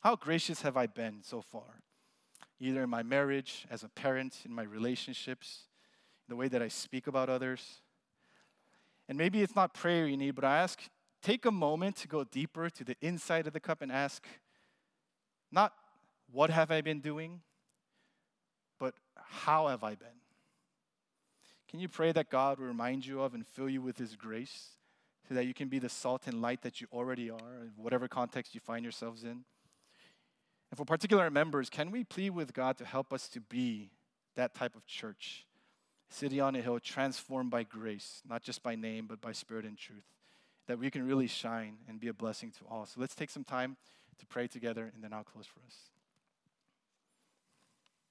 [0.00, 1.82] How gracious have I been so far?
[2.58, 5.64] Either in my marriage, as a parent, in my relationships,
[6.28, 7.80] the way that I speak about others.
[9.10, 10.80] And maybe it's not prayer you need, but I ask
[11.20, 14.24] take a moment to go deeper to the inside of the cup and ask,
[15.50, 15.72] not
[16.30, 17.40] what have I been doing,
[18.78, 20.20] but how have I been?
[21.68, 24.76] Can you pray that God will remind you of and fill you with His grace
[25.28, 28.06] so that you can be the salt and light that you already are, in whatever
[28.06, 29.44] context you find yourselves in?
[30.70, 33.90] And for particular members, can we plead with God to help us to be
[34.36, 35.46] that type of church?
[36.10, 39.78] City on a hill, transformed by grace, not just by name, but by spirit and
[39.78, 40.04] truth,
[40.66, 42.84] that we can really shine and be a blessing to all.
[42.84, 43.76] So let's take some time
[44.18, 45.76] to pray together, and then I'll close for us.